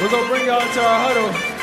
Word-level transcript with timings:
We're 0.00 0.10
gonna 0.10 0.28
bring 0.28 0.46
y'all 0.46 0.60
to 0.60 0.80
our 0.80 1.12
huddle. 1.12 1.62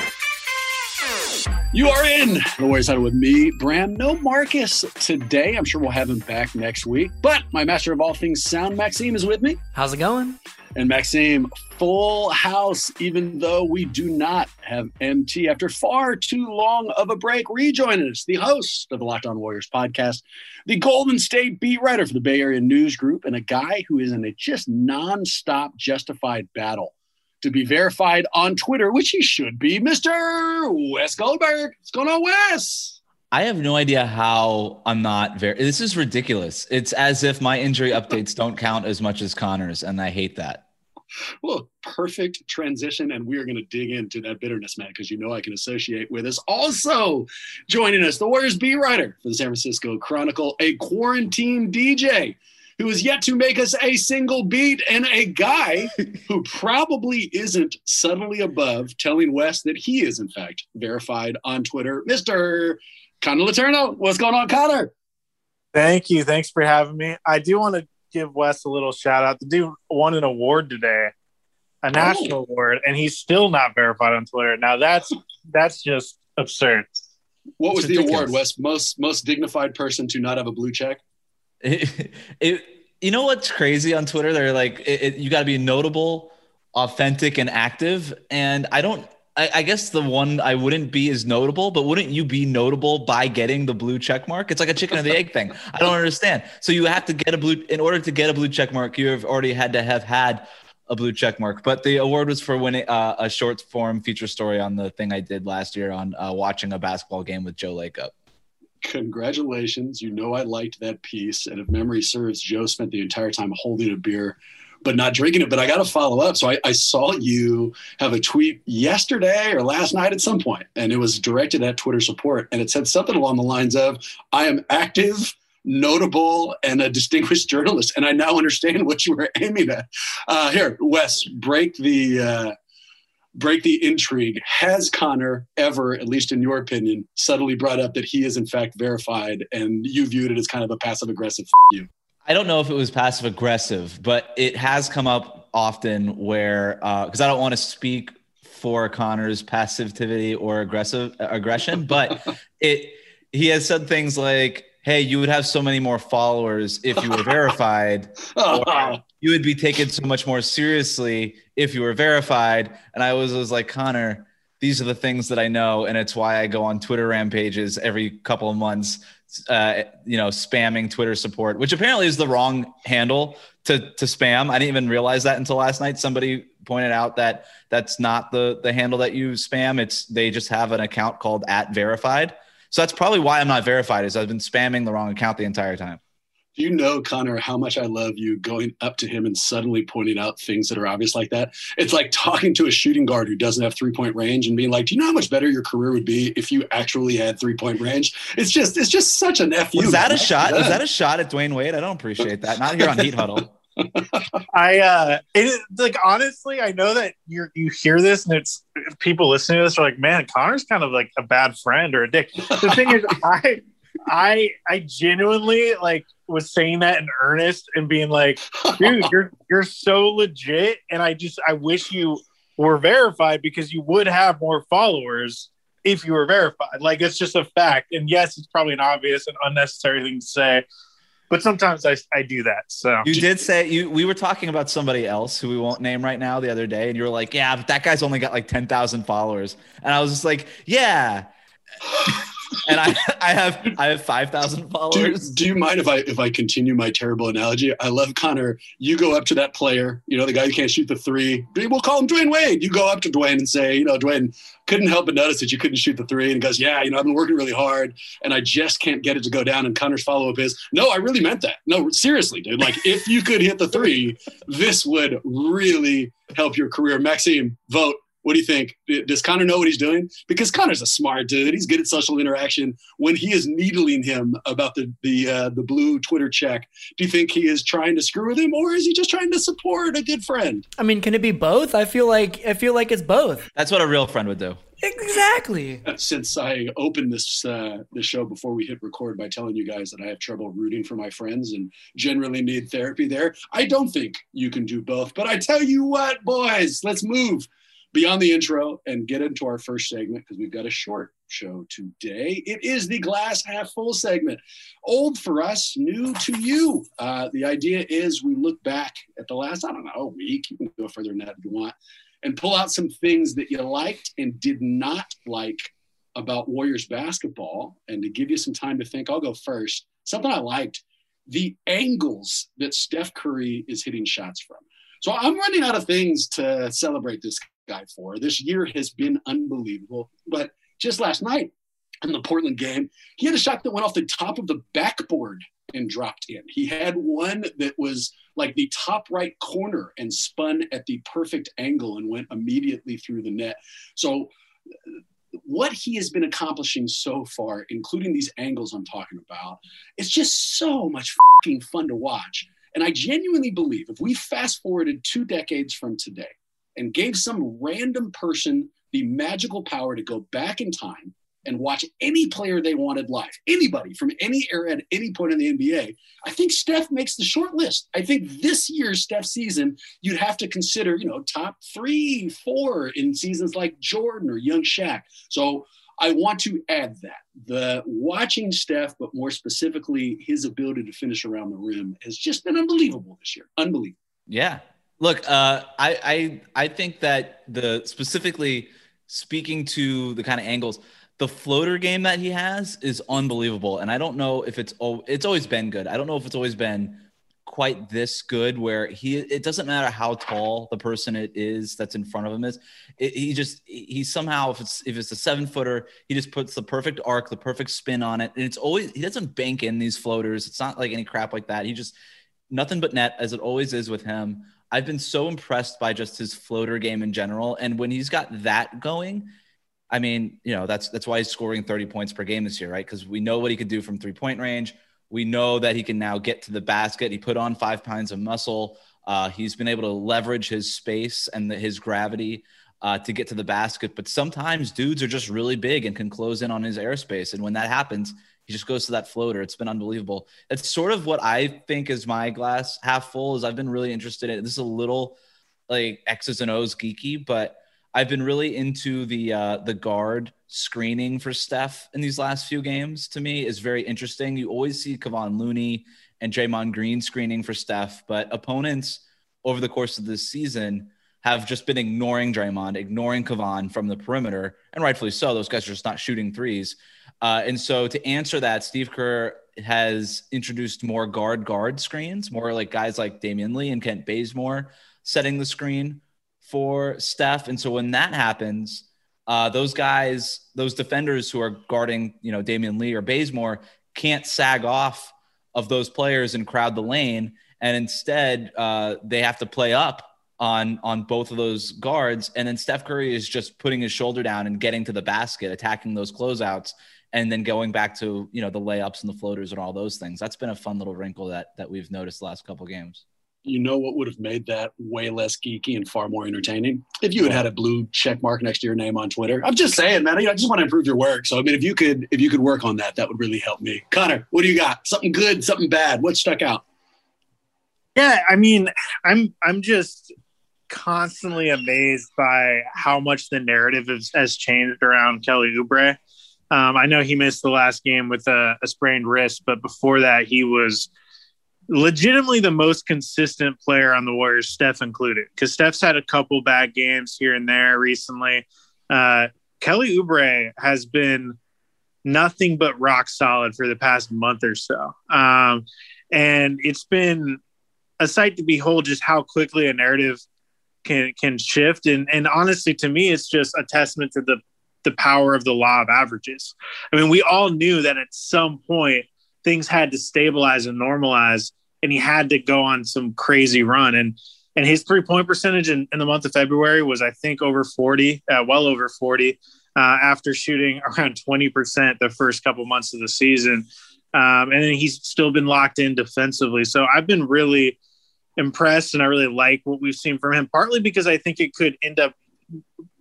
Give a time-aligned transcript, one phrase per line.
[1.73, 3.95] You are in the Warriors Huddle with me, Bram.
[3.95, 5.55] No Marcus today.
[5.55, 7.11] I'm sure we'll have him back next week.
[7.22, 9.57] But my master of all things sound, Maxime, is with me.
[9.73, 10.39] How's it going?
[10.75, 16.91] And Maxime, full house, even though we do not have MT after far too long
[16.97, 17.47] of a break.
[17.50, 20.22] Rejoining us, the host of the Locked On Warriors podcast,
[20.66, 24.00] the Golden State beat writer for the Bay Area News Group, and a guy who
[24.00, 26.94] is in a just nonstop justified battle
[27.41, 30.91] to be verified on Twitter, which he should be, Mr.
[30.91, 31.73] Wes Goldberg.
[31.79, 33.01] What's going on, Wes?
[33.31, 35.57] I have no idea how I'm not very.
[35.57, 36.66] This is ridiculous.
[36.72, 40.35] It's as if my injury updates don't count as much as Connor's, and I hate
[40.38, 40.66] that.
[41.41, 45.17] Well, perfect transition, and we are going to dig into that bitterness, man, because you
[45.17, 46.39] know I can associate with us.
[46.47, 47.25] Also
[47.67, 52.35] joining us, the Warriors beat writer for the San Francisco Chronicle, a quarantine DJ
[52.79, 55.90] who has yet to make us a single beat, and a guy
[56.28, 62.03] who probably isn't subtly above telling Wes that he is, in fact, verified on Twitter,
[62.07, 62.78] Mr.
[63.22, 63.97] Connor Letourneau.
[63.97, 64.94] What's going on, Connor?
[65.73, 66.23] Thank you.
[66.23, 67.17] Thanks for having me.
[67.28, 69.40] I do want to give Wes a little shout out.
[69.40, 71.09] The dude won an award today,
[71.84, 71.90] a oh.
[71.90, 72.47] national oh.
[72.50, 74.56] award, and he's still not verified on Twitter.
[74.56, 75.11] Now that's
[75.51, 76.85] that's just absurd.
[77.57, 78.57] What was the award, Wes?
[78.57, 81.00] Most most dignified person to not have a blue check?
[81.62, 82.64] It, it,
[83.02, 84.34] you know what's crazy on Twitter?
[84.34, 86.31] They're like, it, it, you got to be notable,
[86.74, 88.14] authentic, and active.
[88.30, 89.08] And I don't.
[89.38, 93.00] I, I, guess the one I wouldn't be is notable, but wouldn't you be notable
[93.00, 94.52] by getting the blue check mark?
[94.52, 95.53] It's like a chicken or the egg thing.
[95.74, 96.44] I don't understand.
[96.59, 98.97] So you have to get a blue in order to get a blue check mark.
[98.97, 100.46] You have already had to have had
[100.90, 101.64] a blue check mark.
[101.64, 105.14] But the award was for winning uh, a short form feature story on the thing
[105.14, 108.09] I did last year on uh, watching a basketball game with Joe Lacob
[108.81, 110.01] congratulations.
[110.01, 111.47] You know I liked that piece.
[111.47, 114.38] And if memory serves, Joe spent the entire time holding a beer
[114.84, 115.50] but not drinking it.
[115.50, 116.38] But I got to follow up.
[116.38, 120.67] So I, I, saw you have a tweet yesterday or last night at some point,
[120.75, 122.47] and it was directed at Twitter support.
[122.51, 123.97] And it said something along the lines of,
[124.31, 125.35] I am active,
[125.66, 127.94] notable, and a distinguished journalist.
[127.96, 129.88] And I now understand what you were aiming at.
[130.28, 132.19] Uh, here, Wes, break the.
[132.19, 132.51] Uh,
[133.39, 134.39] break the intrigue.
[134.45, 138.45] Has Connor ever, at least in your opinion, subtly brought up that he is in
[138.45, 141.88] fact verified and you viewed it as kind of a passive aggressive you?
[142.28, 146.75] I don't know if it was passive aggressive, but it has come up often where,
[146.75, 148.11] because uh, I don't want to speak
[148.44, 152.22] for Connor's passivity or aggressive aggression, but
[152.59, 152.94] it
[153.31, 157.09] he has said things like, "Hey, you would have so many more followers if you
[157.09, 162.72] were verified." or, you would be taken so much more seriously if you were verified.
[162.94, 164.26] And I was, was like, Connor,
[164.61, 165.85] these are the things that I know.
[165.85, 169.00] And it's why I go on Twitter rampages every couple of months,
[169.50, 174.50] uh, you know, spamming Twitter support, which apparently is the wrong handle to, to spam.
[174.50, 176.00] I didn't even realize that until last night.
[176.00, 179.82] Somebody pointed out that that's not the, the handle that you spam.
[179.82, 182.34] It's, they just have an account called at verified.
[182.70, 185.44] So that's probably why I'm not verified is I've been spamming the wrong account the
[185.44, 186.00] entire time
[186.59, 190.20] you know, Connor, how much I love you going up to him and suddenly pointing
[190.20, 191.53] out things that are obvious like that.
[191.78, 194.70] It's like talking to a shooting guard who doesn't have three point range and being
[194.70, 197.40] like, "Do you know how much better your career would be if you actually had
[197.40, 199.78] three point range?" It's just, it's just such an fu.
[199.78, 200.52] Was that a shot?
[200.52, 201.76] Was that a shot at Dwyane Wade?
[201.76, 202.59] I don't appreciate that.
[202.59, 203.55] Not here on Heat Huddle.
[204.53, 208.66] I uh it like honestly, I know that you you hear this and it's
[209.00, 212.03] people listening to this are like, man, Connor's kind of like a bad friend or
[212.03, 212.34] a dick.
[212.34, 213.62] The thing is, I
[214.08, 218.40] I I genuinely like was saying that in earnest and being like,
[218.78, 222.20] dude, you're you're so legit, and I just I wish you
[222.58, 225.49] were verified because you would have more followers
[225.84, 226.81] if you were verified.
[226.81, 227.93] Like it's just a fact.
[227.93, 230.66] And yes, it's probably an obvious and unnecessary thing to say,
[231.29, 232.64] but sometimes I, I do that.
[232.67, 236.03] So you did say you we were talking about somebody else who we won't name
[236.03, 238.34] right now the other day, and you were like, Yeah, but that guy's only got
[238.34, 239.55] like ten thousand followers.
[239.84, 241.26] And I was just like, Yeah.
[242.67, 245.29] And I, I have I have five thousand followers.
[245.29, 247.73] Do, do, you mind if I if I continue my terrible analogy?
[247.79, 248.59] I love Connor.
[248.78, 251.46] You go up to that player, you know, the guy who can't shoot the three.
[251.55, 252.63] We'll call him Dwyane Wade.
[252.63, 254.35] You go up to Dwyane and say, you know, Dwyane
[254.67, 256.91] couldn't help but notice that you couldn't shoot the three, and he goes, yeah, you
[256.91, 259.65] know, I've been working really hard, and I just can't get it to go down.
[259.65, 261.57] And Connor's follow up is, no, I really meant that.
[261.65, 262.60] No, seriously, dude.
[262.60, 264.17] Like if you could hit the three,
[264.48, 267.00] this would really help your career.
[267.00, 268.75] Maxime, vote what do you think?
[269.07, 270.10] Does Connor know what he's doing?
[270.27, 271.53] Because Connor's a smart dude.
[271.53, 272.75] He's good at social interaction.
[272.98, 276.67] When he is needling him about the the uh, the blue Twitter check,
[276.98, 279.31] do you think he is trying to screw with him, or is he just trying
[279.31, 280.67] to support a good friend?
[280.77, 281.75] I mean, can it be both?
[281.75, 283.50] I feel like I feel like it's both.
[283.55, 284.57] That's what a real friend would do.
[284.81, 285.81] Exactly.
[285.98, 289.91] Since I opened this uh, the show before we hit record by telling you guys
[289.91, 293.89] that I have trouble rooting for my friends and generally need therapy there, I don't
[293.89, 295.13] think you can do both.
[295.13, 297.48] But I tell you what, boys, let's move
[297.94, 301.65] beyond the intro and get into our first segment because we've got a short show
[301.70, 302.44] today.
[302.46, 304.39] It is the glass half full segment.
[304.84, 306.86] Old for us, new to you.
[306.98, 310.50] Uh, the idea is we look back at the last, I don't know, week.
[310.51, 311.74] You can go further than that if you want,
[312.24, 315.60] and pull out some things that you liked and did not like
[316.15, 317.77] about Warriors basketball.
[317.88, 319.86] And to give you some time to think, I'll go first.
[320.03, 320.84] Something I liked
[321.27, 324.58] the angles that Steph Curry is hitting shots from.
[325.01, 328.19] So I'm running out of things to celebrate this guy for.
[328.19, 330.10] This year has been unbelievable.
[330.27, 331.51] But just last night
[332.03, 334.62] in the Portland game, he had a shot that went off the top of the
[334.74, 335.41] backboard
[335.74, 336.41] and dropped in.
[336.48, 341.50] He had one that was like the top right corner and spun at the perfect
[341.57, 343.55] angle and went immediately through the net.
[343.95, 344.29] So
[345.43, 349.60] what he has been accomplishing so far, including these angles I'm talking about,
[349.98, 351.15] it's just so much
[351.71, 352.48] fun to watch.
[352.75, 356.29] And I genuinely believe if we fast forwarded two decades from today,
[356.79, 361.13] and gave some random person the magical power to go back in time
[361.46, 365.39] and watch any player they wanted live, anybody from any era at any point in
[365.39, 367.88] the NBA, I think Steph makes the short list.
[367.96, 372.89] I think this year's Steph season, you'd have to consider, you know, top three, four
[372.89, 375.01] in seasons like Jordan or Young Shaq.
[375.29, 375.65] So
[376.00, 381.25] I want to add that the watching Steph, but more specifically his ability to finish
[381.25, 383.46] around the rim, has just been unbelievable this year.
[383.58, 384.00] Unbelievable.
[384.27, 384.60] Yeah,
[385.00, 388.69] Look, uh, I, I I think that the specifically
[389.07, 390.79] speaking to the kind of angles,
[391.19, 395.03] the floater game that he has is unbelievable, and I don't know if it's oh,
[395.07, 395.88] it's always been good.
[395.88, 396.98] I don't know if it's always been
[397.46, 401.95] quite this good where he it doesn't matter how tall the person it is that's
[401.95, 402.60] in front of him is
[403.00, 406.53] it, he just he somehow if it's if it's a seven footer he just puts
[406.53, 409.79] the perfect arc the perfect spin on it and it's always he doesn't bank in
[409.79, 410.45] these floaters.
[410.45, 411.65] It's not like any crap like that.
[411.65, 411.95] He just
[412.51, 416.17] nothing but net as it always is with him I've been so impressed by just
[416.17, 417.55] his floater game in general.
[417.55, 419.29] And when he's got that going,
[419.89, 422.71] I mean, you know, that's that's why he's scoring 30 points per game this year,
[422.71, 422.85] right?
[422.85, 424.75] Because we know what he could do from three point range.
[425.09, 427.11] We know that he can now get to the basket.
[427.11, 428.77] He put on five pounds of muscle.
[429.07, 432.43] Uh, he's been able to leverage his space and the, his gravity
[432.81, 433.95] uh, to get to the basket.
[433.95, 437.33] But sometimes dudes are just really big and can close in on his airspace.
[437.33, 438.13] And when that happens,
[438.50, 439.44] he just goes to that floater.
[439.44, 440.27] It's been unbelievable.
[440.50, 443.36] It's sort of what I think is my glass half full.
[443.36, 444.44] Is I've been really interested in.
[444.44, 445.20] This is a little
[445.70, 447.58] like X's and O's geeky, but
[447.94, 452.63] I've been really into the uh, the guard screening for Steph in these last few
[452.63, 453.08] games.
[453.10, 454.36] To me, is very interesting.
[454.36, 455.86] You always see Kevon Looney
[456.20, 459.01] and Draymond Green screening for Steph, but opponents
[459.46, 460.89] over the course of this season
[461.22, 465.36] have just been ignoring Draymond, ignoring Kevon from the perimeter, and rightfully so.
[465.36, 466.77] Those guys are just not shooting threes.
[467.21, 472.53] Uh, and so to answer that, Steve Kerr has introduced more guard guard screens, more
[472.53, 474.71] like guys like Damion Lee and Kent Bazemore
[475.03, 476.01] setting the screen
[476.39, 477.47] for Steph.
[477.47, 478.85] And so when that happens,
[479.27, 483.61] uh, those guys, those defenders who are guarding, you know, Damion Lee or Bazemore
[483.95, 485.13] can't sag off
[485.53, 487.33] of those players and crowd the lane.
[487.61, 490.05] And instead, uh, they have to play up
[490.39, 492.31] on on both of those guards.
[492.35, 495.51] And then Steph Curry is just putting his shoulder down and getting to the basket,
[495.51, 496.73] attacking those closeouts
[497.13, 499.97] and then going back to you know the layups and the floaters and all those
[499.97, 500.19] things.
[500.19, 503.05] That's been a fun little wrinkle that that we've noticed the last couple games.
[503.43, 507.13] you know what would have made that way less geeky and far more entertaining if
[507.13, 509.41] you had had a blue check mark next to your name on Twitter.
[509.45, 510.17] I'm just saying, man.
[510.17, 511.25] I just want to improve your work.
[511.25, 513.39] So I mean, if you could, if you could work on that, that would really
[513.39, 513.81] help me.
[513.91, 514.85] Connor, what do you got?
[514.85, 516.01] Something good, something bad?
[516.01, 516.65] What stuck out?
[517.95, 518.69] Yeah, I mean,
[519.03, 520.13] I'm I'm just
[520.69, 525.97] constantly amazed by how much the narrative has, has changed around Kelly Oubre.
[526.51, 530.01] Um, I know he missed the last game with a, a sprained wrist, but before
[530.01, 530.89] that, he was
[531.68, 536.41] legitimately the most consistent player on the Warriors, Steph included, because Steph's had a couple
[536.41, 538.48] bad games here and there recently.
[538.89, 539.27] Uh,
[539.62, 541.38] Kelly Oubre has been
[542.03, 544.94] nothing but rock solid for the past month or so.
[545.10, 545.65] Um,
[546.12, 547.39] and it's been
[548.00, 550.20] a sight to behold just how quickly a narrative
[550.86, 551.86] can can shift.
[551.86, 554.38] And and honestly, to me, it's just a testament to the
[554.83, 556.55] the power of the law of averages.
[556.91, 559.05] I mean, we all knew that at some point
[559.43, 563.95] things had to stabilize and normalize, and he had to go on some crazy run.
[563.95, 564.17] And
[564.55, 567.63] and his three point percentage in, in the month of February was, I think, over
[567.63, 569.39] 40, uh, well over 40,
[569.75, 573.67] uh, after shooting around 20% the first couple months of the season.
[574.13, 576.65] Um, and then he's still been locked in defensively.
[576.65, 577.79] So I've been really
[578.38, 581.53] impressed and I really like what we've seen from him, partly because I think it
[581.53, 582.13] could end up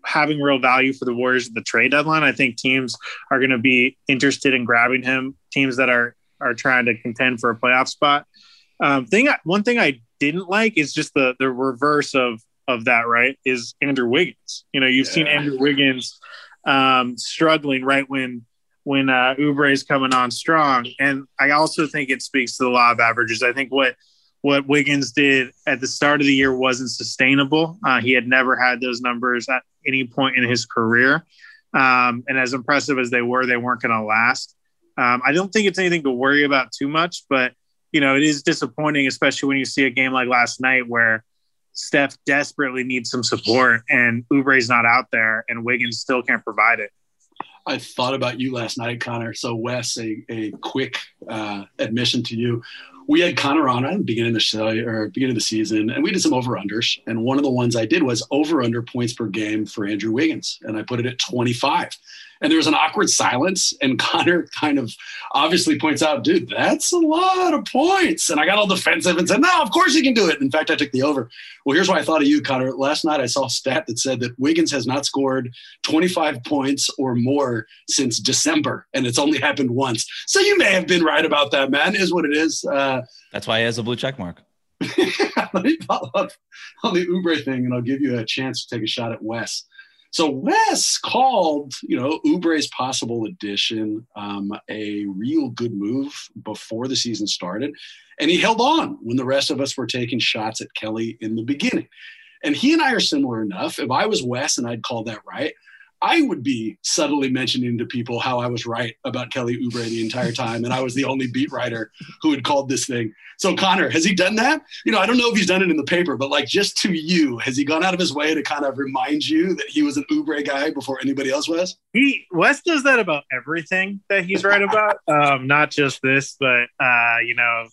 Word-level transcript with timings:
having 0.05 0.41
real 0.41 0.59
value 0.59 0.93
for 0.93 1.05
the 1.05 1.15
Warriors 1.15 1.49
at 1.49 1.55
the 1.55 1.63
trade 1.63 1.91
deadline. 1.91 2.23
I 2.23 2.33
think 2.33 2.57
teams 2.57 2.97
are 3.31 3.39
going 3.39 3.51
to 3.51 3.59
be 3.59 3.97
interested 4.09 4.55
in 4.55 4.65
grabbing 4.65 5.03
him, 5.03 5.37
teams 5.53 5.77
that 5.77 5.89
are 5.89 6.15
are 6.41 6.55
trying 6.55 6.87
to 6.87 6.97
contend 6.97 7.41
for 7.41 7.51
a 7.51 7.57
playoff 7.57 7.89
spot. 7.89 8.27
Um, 8.81 9.07
thing 9.07 9.29
one 9.45 9.65
thing 9.65 9.79
I 9.79 10.01
didn't 10.21 10.49
like 10.49 10.79
is 10.79 10.93
just 10.93 11.15
the 11.15 11.35
the 11.39 11.51
reverse 11.51 12.15
of 12.15 12.41
of 12.67 12.85
that. 12.85 13.07
Right, 13.07 13.39
is 13.45 13.75
Andrew 13.81 14.09
Wiggins. 14.09 14.65
You 14.73 14.81
know, 14.81 14.87
you've 14.87 15.07
yeah. 15.09 15.13
seen 15.13 15.27
Andrew 15.27 15.59
Wiggins 15.59 16.19
um, 16.67 17.17
struggling 17.17 17.85
right 17.85 18.09
when 18.09 18.45
when 18.85 19.11
uh, 19.11 19.35
Oubre 19.39 19.73
is 19.73 19.83
coming 19.83 20.15
on 20.15 20.31
strong, 20.31 20.87
and 20.99 21.25
I 21.39 21.51
also 21.51 21.87
think 21.87 22.11
it 22.11 22.23
speaks 22.23 22.57
to 22.57 22.65
the 22.65 22.71
law 22.71 22.93
of 22.93 23.01
averages. 23.01 23.43
I 23.43 23.53
think 23.53 23.71
what 23.73 23.97
what 24.43 24.67
Wiggins 24.67 25.13
did 25.13 25.53
at 25.67 25.81
the 25.81 25.87
start 25.87 26.21
of 26.21 26.27
the 26.27 26.35
year 26.35 26.55
wasn't 26.55 26.91
sustainable. 26.91 27.79
Uh, 27.85 28.01
he 28.01 28.13
had 28.13 28.27
never 28.27 28.57
had 28.57 28.81
those 28.81 29.01
numbers 29.01 29.49
at 29.49 29.63
any 29.87 30.05
point 30.05 30.37
in 30.37 30.49
his 30.49 30.65
career. 30.65 31.27
Um, 31.75 32.25
and 32.29 32.39
as 32.39 32.53
impressive 32.53 32.99
as 32.99 33.11
they 33.11 33.23
were, 33.23 33.47
they 33.47 33.57
weren't 33.57 33.83
going 33.83 33.95
to 33.95 34.03
last. 34.03 34.55
Um, 34.97 35.23
I 35.25 35.33
don't 35.33 35.53
think 35.53 35.67
it's 35.67 35.79
anything 35.79 36.03
to 36.05 36.11
worry 36.11 36.45
about 36.45 36.73
too 36.73 36.89
much, 36.89 37.25
but 37.29 37.53
you 37.93 38.01
know, 38.01 38.17
it 38.17 38.23
is 38.23 38.43
disappointing, 38.43 39.07
especially 39.07 39.49
when 39.49 39.57
you 39.57 39.65
see 39.65 39.85
a 39.85 39.91
game 39.91 40.13
like 40.13 40.29
last 40.29 40.61
night 40.61 40.89
where 40.89 41.25
Steph 41.73 42.17
desperately 42.27 42.85
needs 42.85 43.11
some 43.11 43.23
support 43.23 43.83
and 43.89 44.25
Oubre's 44.33 44.69
not 44.69 44.85
out 44.85 45.07
there 45.13 45.45
and 45.49 45.65
Wiggins 45.65 46.01
still 46.01 46.23
can't 46.23 46.45
provide 46.45 46.81
it. 46.81 46.91
I 47.67 47.79
thought 47.79 48.15
about 48.15 48.41
you 48.41 48.55
last 48.55 48.79
night, 48.79 49.01
Connor. 49.01 49.35
So, 49.35 49.55
Wes, 49.55 49.99
a, 49.99 50.25
a 50.31 50.51
quick 50.53 50.99
uh, 51.29 51.65
admission 51.79 52.23
to 52.25 52.37
you 52.37 52.63
we 53.09 53.21
had 53.21 53.39
Connor 53.39 53.69
on 53.69 53.87
at 53.87 53.93
the 53.97 54.05
beginning 54.05 54.31
of 54.31 54.35
the 54.35 54.41
show 54.41 54.69
or 54.69 55.09
beginning 55.09 55.33
of 55.33 55.37
the 55.37 55.41
season, 55.41 55.89
and 55.89 56.05
we 56.05 56.13
did 56.13 56.21
some 56.21 56.35
over 56.35 56.53
unders. 56.53 57.01
And 57.07 57.25
one 57.25 57.39
of 57.39 57.43
the 57.43 57.51
ones 57.51 57.75
I 57.75 57.87
did 57.87 58.03
was 58.03 58.25
over 58.31 58.63
under 58.63 58.83
points 58.83 59.15
per 59.15 59.27
game 59.27 59.65
for 59.65 59.87
Andrew 59.87 60.13
Wiggins, 60.13 60.59
and 60.63 60.77
I 60.77 60.83
put 60.83 61.01
it 61.01 61.07
at 61.07 61.19
25 61.19 61.97
and 62.41 62.51
there 62.51 62.57
was 62.57 62.67
an 62.67 62.75
awkward 62.75 63.11
silence 63.11 63.73
and 63.83 63.99
connor 63.99 64.47
kind 64.59 64.79
of 64.79 64.95
obviously 65.33 65.79
points 65.79 66.03
out 66.03 66.25
dude 66.25 66.49
that's 66.49 66.93
a 66.93 66.99
lot 66.99 67.55
of 67.55 67.65
points. 67.65 68.31
And 68.31 68.41
i 68.41 68.47
got 68.47 68.59
all 68.59 68.67
defensive 68.67 69.17
and 69.19 69.29
said 69.29 69.41
no 69.41 69.63
of 69.63 69.71
course 69.71 69.95
he 69.95 70.03
can 70.03 70.15
do 70.15 70.29
it. 70.29 70.41
In 70.41 70.51
fact 70.51 70.71
i 70.71 70.77
took 70.77 70.93
the 70.93 71.03
over. 71.03 71.31
Well 71.65 71.75
here's 71.75 71.89
why 71.89 71.99
i 71.99 72.03
thought 72.03 72.23
of 72.23 72.29
you 72.29 72.41
connor. 72.41 72.73
Last 72.73 73.05
night 73.05 73.21
i 73.21 73.27
saw 73.27 73.47
a 73.47 73.51
stat 73.51 73.87
that 73.87 73.99
said 73.99 74.21
that 74.21 74.39
wiggins 74.39 74.71
has 74.73 74.87
not 74.87 75.07
scored 75.07 75.53
25 75.85 76.45
points 76.45 76.91
or 76.99 77.15
more 77.15 77.67
since 77.89 78.19
december 78.19 78.87
and 78.95 79.07
it's 79.07 79.19
only 79.19 79.39
happened 79.39 79.71
once. 79.71 80.07
So 80.27 80.41
you 80.41 80.59
may 80.59 80.73
have 80.73 80.87
been 80.87 81.03
right 81.03 81.25
about 81.25 81.51
that 81.53 81.71
man 81.71 81.95
is 81.95 82.13
what 82.13 82.25
it 82.25 82.37
is 82.37 82.65
uh, 82.65 83.03
that's 83.33 83.47
why 83.47 83.59
he 83.59 83.65
has 83.65 83.79
a 83.79 83.83
blue 83.83 83.97
check 83.97 84.19
mark. 84.19 84.43
Let 85.53 85.65
me 85.65 85.77
follow 85.87 86.11
up 86.15 86.31
on 86.83 86.95
the 86.95 87.07
Oubre 87.07 87.45
thing, 87.45 87.65
and 87.65 87.75
I'll 87.75 87.83
give 87.83 88.01
you 88.01 88.19
a 88.19 88.25
chance 88.25 88.65
to 88.65 88.77
take 88.77 88.85
a 88.85 88.87
shot 88.87 89.13
at 89.13 89.23
Wes. 89.23 89.65
So 90.11 90.31
Wes 90.31 90.99
called, 90.99 91.75
you 91.83 91.99
know, 91.99 92.21
Oubre's 92.27 92.67
possible 92.69 93.27
addition 93.27 94.07
um, 94.17 94.53
a 94.71 95.05
real 95.07 95.51
good 95.51 95.75
move 95.75 96.15
before 96.43 96.89
the 96.89 96.97
season 96.97 97.27
started, 97.27 97.75
and 98.19 98.31
he 98.31 98.39
held 98.39 98.61
on 98.61 98.99
when 99.03 99.17
the 99.17 99.25
rest 99.25 99.51
of 99.51 99.61
us 99.61 99.77
were 99.77 99.87
taking 99.87 100.19
shots 100.19 100.61
at 100.61 100.75
Kelly 100.75 101.19
in 101.21 101.37
the 101.37 101.43
beginning. 101.43 101.89
And 102.43 102.57
he 102.57 102.73
and 102.73 102.81
I 102.81 102.93
are 102.93 103.01
similar 103.01 103.43
enough. 103.43 103.79
If 103.79 103.91
I 103.91 104.07
was 104.07 104.23
Wes 104.23 104.59
and 104.59 104.67
I'd 104.67 104.83
called 104.83 105.07
that 105.07 105.23
right, 105.27 105.53
I 106.01 106.23
would 106.23 106.43
be 106.43 106.79
subtly 106.83 107.29
mentioning 107.29 107.77
to 107.79 107.87
people 107.87 108.21
how 108.21 108.39
I 108.39 108.47
was 108.47 108.67
right 108.67 108.95
about 109.05 109.33
Kelly 109.33 109.57
Oubre 109.59 109.85
the 109.85 110.03
entire 110.03 110.33
time, 110.33 110.65
and 110.65 110.73
I 110.73 110.81
was 110.81 110.95
the 110.95 111.05
only 111.05 111.27
beat 111.27 111.51
writer 111.51 111.91
who 112.23 112.31
had 112.31 112.45
called 112.45 112.69
this 112.69 112.87
thing. 112.87 113.13
So, 113.39 113.55
Connor, 113.55 113.89
has 113.91 114.05
he 114.05 114.15
done 114.15 114.37
that? 114.37 114.63
You 114.85 114.93
know, 114.93 114.99
I 114.99 115.07
don't 115.07 115.17
know 115.17 115.31
if 115.31 115.37
he's 115.37 115.47
done 115.47 115.63
it 115.63 115.71
in 115.71 115.77
the 115.77 115.85
paper, 115.85 116.17
but 116.17 116.31
like 116.31 116.47
just 116.47 116.77
to 116.79 116.93
you, 116.93 117.39
has 117.39 117.57
he 117.57 117.65
gone 117.65 117.85
out 117.85 117.95
of 117.95 118.01
his 118.01 118.13
way 118.13 118.35
to 118.35 118.43
kind 118.43 118.65
of 118.65 118.79
remind 118.79 119.27
you 119.27 119.55
that 119.55 119.67
he 119.69 119.83
was 119.83 119.97
an 119.97 120.05
Oubre 120.11 120.45
guy 120.45 120.71
before 120.71 120.99
anybody 121.01 121.31
else 121.31 121.49
was? 121.49 121.77
He 121.93 122.27
Wes 122.33 122.63
does 122.63 122.85
that 122.85 122.99
about 122.99 123.25
everything 123.33 124.01
that 124.09 124.25
he's 124.25 124.45
right 124.45 124.63
about, 124.63 124.99
um, 125.09 125.47
not 125.47 125.71
just 125.71 126.01
this, 126.03 126.37
but 126.39 126.69
uh, 126.81 127.19
you 127.25 127.35
know, 127.35 127.67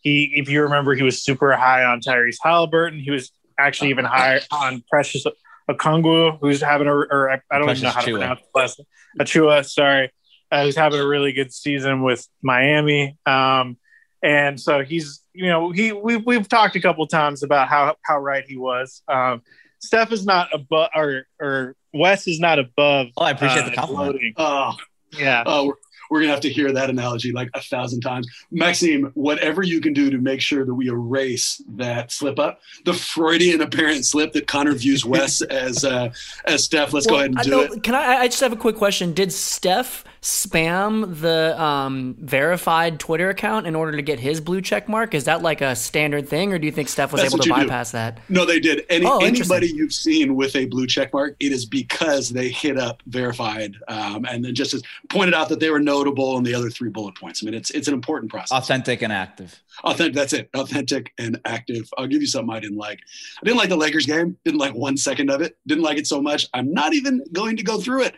he 0.00 0.32
if 0.36 0.48
you 0.48 0.62
remember, 0.62 0.94
he 0.94 1.02
was 1.02 1.22
super 1.22 1.54
high 1.56 1.84
on 1.84 2.00
Tyrese 2.00 2.38
Halliburton. 2.42 3.00
He 3.00 3.10
was 3.10 3.32
actually 3.58 3.90
even 3.90 4.04
higher 4.04 4.40
on 4.50 4.84
Precious 4.90 5.26
Okongwu, 5.70 6.38
who's 6.40 6.60
having 6.60 6.86
a, 6.86 6.92
or 6.92 7.30
I, 7.30 7.40
don't 7.58 7.70
even 7.70 7.82
know 7.82 7.90
how 7.90 8.00
to 8.00 8.10
pronounce 8.12 8.40
the 8.40 8.58
last 8.58 8.80
Achiuwa, 9.18 9.64
sorry, 9.64 10.12
uh, 10.52 10.64
who's 10.64 10.76
having 10.76 11.00
a 11.00 11.06
really 11.06 11.32
good 11.32 11.52
season 11.52 12.02
with 12.02 12.26
Miami. 12.42 13.16
Um, 13.26 13.76
and 14.22 14.60
so 14.60 14.82
he's, 14.82 15.22
you 15.32 15.48
know, 15.48 15.70
he 15.70 15.92
we 15.92 16.16
we've 16.16 16.48
talked 16.48 16.76
a 16.76 16.80
couple 16.80 17.06
times 17.06 17.42
about 17.42 17.68
how 17.68 17.96
how 18.02 18.18
right 18.18 18.44
he 18.46 18.56
was. 18.56 19.02
Um, 19.08 19.42
Steph 19.80 20.12
is 20.12 20.24
not 20.24 20.48
above, 20.52 20.90
or 20.94 21.26
or 21.40 21.76
Wes 21.92 22.26
is 22.26 22.40
not 22.40 22.58
above. 22.58 23.08
Oh, 23.16 23.24
I 23.24 23.30
appreciate 23.30 23.64
uh, 23.64 23.70
the 23.70 23.76
compliment. 23.76 24.34
Oh, 24.36 24.72
yeah. 25.12 25.42
Oh, 25.46 25.74
we're 26.10 26.20
going 26.20 26.28
to 26.28 26.32
have 26.32 26.42
to 26.42 26.50
hear 26.50 26.72
that 26.72 26.90
analogy 26.90 27.32
like 27.32 27.48
a 27.54 27.60
thousand 27.60 28.00
times. 28.00 28.26
Maxime, 28.50 29.10
whatever 29.14 29.62
you 29.62 29.80
can 29.80 29.92
do 29.92 30.10
to 30.10 30.18
make 30.18 30.40
sure 30.40 30.64
that 30.64 30.74
we 30.74 30.88
erase 30.88 31.62
that 31.68 32.12
slip 32.12 32.38
up, 32.38 32.60
the 32.84 32.92
Freudian 32.94 33.60
apparent 33.60 34.04
slip 34.04 34.32
that 34.32 34.46
Connor 34.46 34.72
views 34.72 35.04
Wes 35.06 35.42
as 35.42 35.84
uh, 35.84 36.12
as 36.44 36.64
Steph. 36.64 36.92
Let's 36.92 37.06
well, 37.06 37.16
go 37.16 37.18
ahead 37.20 37.30
and 37.30 37.40
do 37.42 37.60
it. 37.60 37.82
Can 37.82 37.94
I? 37.94 38.22
I 38.22 38.28
just 38.28 38.40
have 38.40 38.52
a 38.52 38.56
quick 38.56 38.76
question. 38.76 39.12
Did 39.12 39.32
Steph 39.32 40.04
spam 40.26 41.20
the 41.20 41.60
um, 41.62 42.16
verified 42.18 42.98
Twitter 42.98 43.30
account 43.30 43.64
in 43.64 43.76
order 43.76 43.92
to 43.92 44.02
get 44.02 44.18
his 44.18 44.40
blue 44.40 44.60
check 44.60 44.88
mark? 44.88 45.14
Is 45.14 45.24
that 45.26 45.40
like 45.40 45.60
a 45.60 45.76
standard 45.76 46.28
thing, 46.28 46.52
or 46.52 46.58
do 46.58 46.66
you 46.66 46.72
think 46.72 46.88
Steph 46.88 47.12
was 47.12 47.22
That's 47.22 47.32
able 47.32 47.44
to 47.44 47.50
bypass 47.50 47.92
do. 47.92 47.98
that? 47.98 48.18
No, 48.28 48.44
they 48.44 48.58
did. 48.58 48.84
Any, 48.90 49.06
oh, 49.06 49.18
anybody 49.18 49.68
you've 49.68 49.92
seen 49.92 50.34
with 50.34 50.56
a 50.56 50.66
blue 50.66 50.88
check 50.88 51.12
mark, 51.12 51.36
it 51.38 51.52
is 51.52 51.64
because 51.64 52.30
they 52.30 52.48
hit 52.48 52.76
up 52.76 53.04
verified 53.06 53.76
um, 53.86 54.24
and 54.24 54.44
then 54.44 54.52
just 54.52 54.74
as 54.74 54.82
pointed 55.10 55.32
out 55.32 55.48
that 55.48 55.60
they 55.60 55.70
were 55.70 55.78
notable 55.78 56.36
and 56.36 56.44
the 56.44 56.54
other 56.54 56.70
three 56.70 56.90
bullet 56.90 57.14
points. 57.14 57.44
I 57.44 57.46
mean, 57.46 57.54
it's 57.54 57.70
it's 57.70 57.86
an 57.86 57.94
important 57.94 58.32
process. 58.32 58.50
Authentic 58.50 59.02
and 59.02 59.12
active. 59.12 59.62
Authentic. 59.84 60.14
That's 60.14 60.32
it. 60.32 60.50
Authentic 60.54 61.12
and 61.18 61.40
active. 61.44 61.88
I'll 61.98 62.08
give 62.08 62.20
you 62.20 62.26
something 62.26 62.52
I 62.52 62.58
didn't 62.58 62.78
like. 62.78 62.98
I 63.40 63.44
didn't 63.44 63.58
like 63.58 63.68
the 63.68 63.76
Lakers 63.76 64.06
game. 64.06 64.36
Didn't 64.44 64.58
like 64.58 64.74
one 64.74 64.96
second 64.96 65.30
of 65.30 65.40
it. 65.40 65.56
Didn't 65.68 65.84
like 65.84 65.98
it 65.98 66.08
so 66.08 66.20
much. 66.20 66.48
I'm 66.52 66.72
not 66.72 66.94
even 66.94 67.22
going 67.32 67.56
to 67.58 67.62
go 67.62 67.80
through 67.80 68.04
it. 68.04 68.14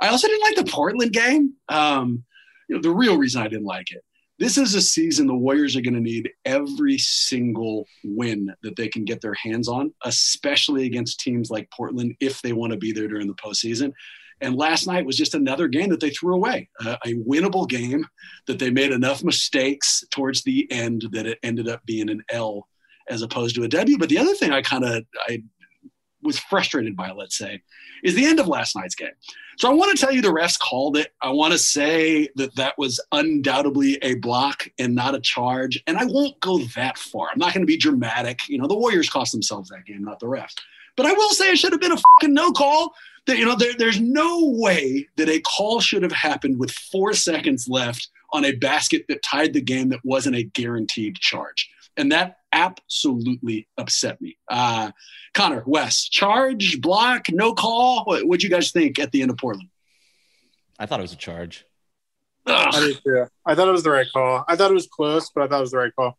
I 0.00 0.08
also 0.08 0.28
didn't 0.28 0.42
like 0.42 0.56
the 0.56 0.72
Portland 0.72 1.12
game. 1.12 1.54
Um, 1.68 2.24
you 2.68 2.76
know, 2.76 2.82
the 2.82 2.90
real 2.90 3.16
reason 3.16 3.42
I 3.42 3.48
didn't 3.48 3.64
like 3.64 3.90
it. 3.90 4.02
This 4.38 4.56
is 4.56 4.74
a 4.76 4.80
season 4.80 5.26
the 5.26 5.34
Warriors 5.34 5.74
are 5.74 5.80
going 5.80 5.94
to 5.94 6.00
need 6.00 6.30
every 6.44 6.96
single 6.98 7.86
win 8.04 8.54
that 8.62 8.76
they 8.76 8.86
can 8.86 9.04
get 9.04 9.20
their 9.20 9.34
hands 9.34 9.66
on, 9.66 9.92
especially 10.04 10.86
against 10.86 11.18
teams 11.18 11.50
like 11.50 11.68
Portland 11.72 12.14
if 12.20 12.40
they 12.40 12.52
want 12.52 12.72
to 12.72 12.78
be 12.78 12.92
there 12.92 13.08
during 13.08 13.26
the 13.26 13.34
postseason. 13.34 13.92
And 14.40 14.54
last 14.54 14.86
night 14.86 15.04
was 15.04 15.16
just 15.16 15.34
another 15.34 15.66
game 15.66 15.88
that 15.90 15.98
they 15.98 16.10
threw 16.10 16.36
away, 16.36 16.68
uh, 16.84 16.96
a 17.04 17.14
winnable 17.14 17.68
game 17.68 18.06
that 18.46 18.60
they 18.60 18.70
made 18.70 18.92
enough 18.92 19.24
mistakes 19.24 20.04
towards 20.12 20.44
the 20.44 20.70
end 20.70 21.06
that 21.10 21.26
it 21.26 21.38
ended 21.42 21.68
up 21.68 21.84
being 21.84 22.08
an 22.08 22.22
L 22.30 22.68
as 23.10 23.22
opposed 23.22 23.56
to 23.56 23.64
a 23.64 23.68
W. 23.68 23.98
But 23.98 24.08
the 24.08 24.18
other 24.18 24.34
thing 24.34 24.52
I 24.52 24.62
kind 24.62 24.84
of 24.84 25.04
I 25.28 25.42
was 26.28 26.38
frustrated 26.38 26.94
by, 26.94 27.10
let's 27.10 27.36
say, 27.36 27.62
is 28.04 28.14
the 28.14 28.26
end 28.26 28.38
of 28.38 28.46
last 28.46 28.76
night's 28.76 28.94
game. 28.94 29.10
So 29.56 29.68
I 29.68 29.74
want 29.74 29.96
to 29.96 30.00
tell 30.00 30.14
you 30.14 30.22
the 30.22 30.28
refs 30.28 30.58
called 30.58 30.96
it. 30.96 31.12
I 31.20 31.30
want 31.30 31.52
to 31.52 31.58
say 31.58 32.28
that 32.36 32.54
that 32.54 32.74
was 32.78 33.00
undoubtedly 33.10 33.98
a 34.02 34.14
block 34.16 34.68
and 34.78 34.94
not 34.94 35.16
a 35.16 35.20
charge. 35.20 35.82
And 35.88 35.96
I 35.96 36.04
won't 36.04 36.38
go 36.38 36.58
that 36.76 36.98
far. 36.98 37.28
I'm 37.32 37.38
not 37.38 37.54
going 37.54 37.62
to 37.62 37.66
be 37.66 37.78
dramatic. 37.78 38.48
You 38.48 38.58
know, 38.58 38.68
the 38.68 38.76
Warriors 38.76 39.08
cost 39.08 39.32
themselves 39.32 39.70
that 39.70 39.86
game, 39.86 40.04
not 40.04 40.20
the 40.20 40.26
refs. 40.26 40.54
But 40.96 41.06
I 41.06 41.12
will 41.12 41.30
say 41.30 41.50
it 41.50 41.58
should 41.58 41.72
have 41.72 41.80
been 41.80 41.92
a 41.92 41.96
fucking 41.96 42.34
no 42.34 42.52
call. 42.52 42.94
That 43.26 43.38
you 43.38 43.44
know, 43.44 43.56
there, 43.56 43.74
there's 43.76 44.00
no 44.00 44.50
way 44.58 45.08
that 45.16 45.28
a 45.28 45.40
call 45.40 45.80
should 45.80 46.02
have 46.02 46.12
happened 46.12 46.58
with 46.58 46.70
four 46.70 47.12
seconds 47.14 47.68
left 47.68 48.08
on 48.32 48.44
a 48.44 48.52
basket 48.52 49.06
that 49.08 49.22
tied 49.22 49.54
the 49.54 49.60
game 49.60 49.88
that 49.88 50.04
wasn't 50.04 50.36
a 50.36 50.44
guaranteed 50.44 51.16
charge. 51.16 51.68
And 51.98 52.12
that 52.12 52.36
absolutely 52.52 53.68
upset 53.76 54.20
me. 54.20 54.38
Uh, 54.48 54.92
Connor, 55.34 55.62
Wes, 55.66 56.08
charge, 56.08 56.80
block, 56.80 57.26
no 57.30 57.52
call. 57.52 58.04
What 58.04 58.26
would 58.26 58.42
you 58.42 58.48
guys 58.48 58.70
think 58.72 58.98
at 58.98 59.12
the 59.12 59.20
end 59.20 59.30
of 59.30 59.36
Portland? 59.36 59.68
I 60.78 60.86
thought 60.86 61.00
it 61.00 61.02
was 61.02 61.12
a 61.12 61.16
charge. 61.16 61.66
I 62.46 62.80
did 62.80 63.02
too. 63.04 63.26
I 63.44 63.54
thought 63.54 63.68
it 63.68 63.72
was 63.72 63.82
the 63.82 63.90
right 63.90 64.06
call. 64.10 64.44
I 64.48 64.56
thought 64.56 64.70
it 64.70 64.74
was 64.74 64.86
close, 64.86 65.30
but 65.34 65.42
I 65.42 65.48
thought 65.48 65.58
it 65.58 65.62
was 65.62 65.72
the 65.72 65.78
right 65.78 65.94
call. 65.94 66.16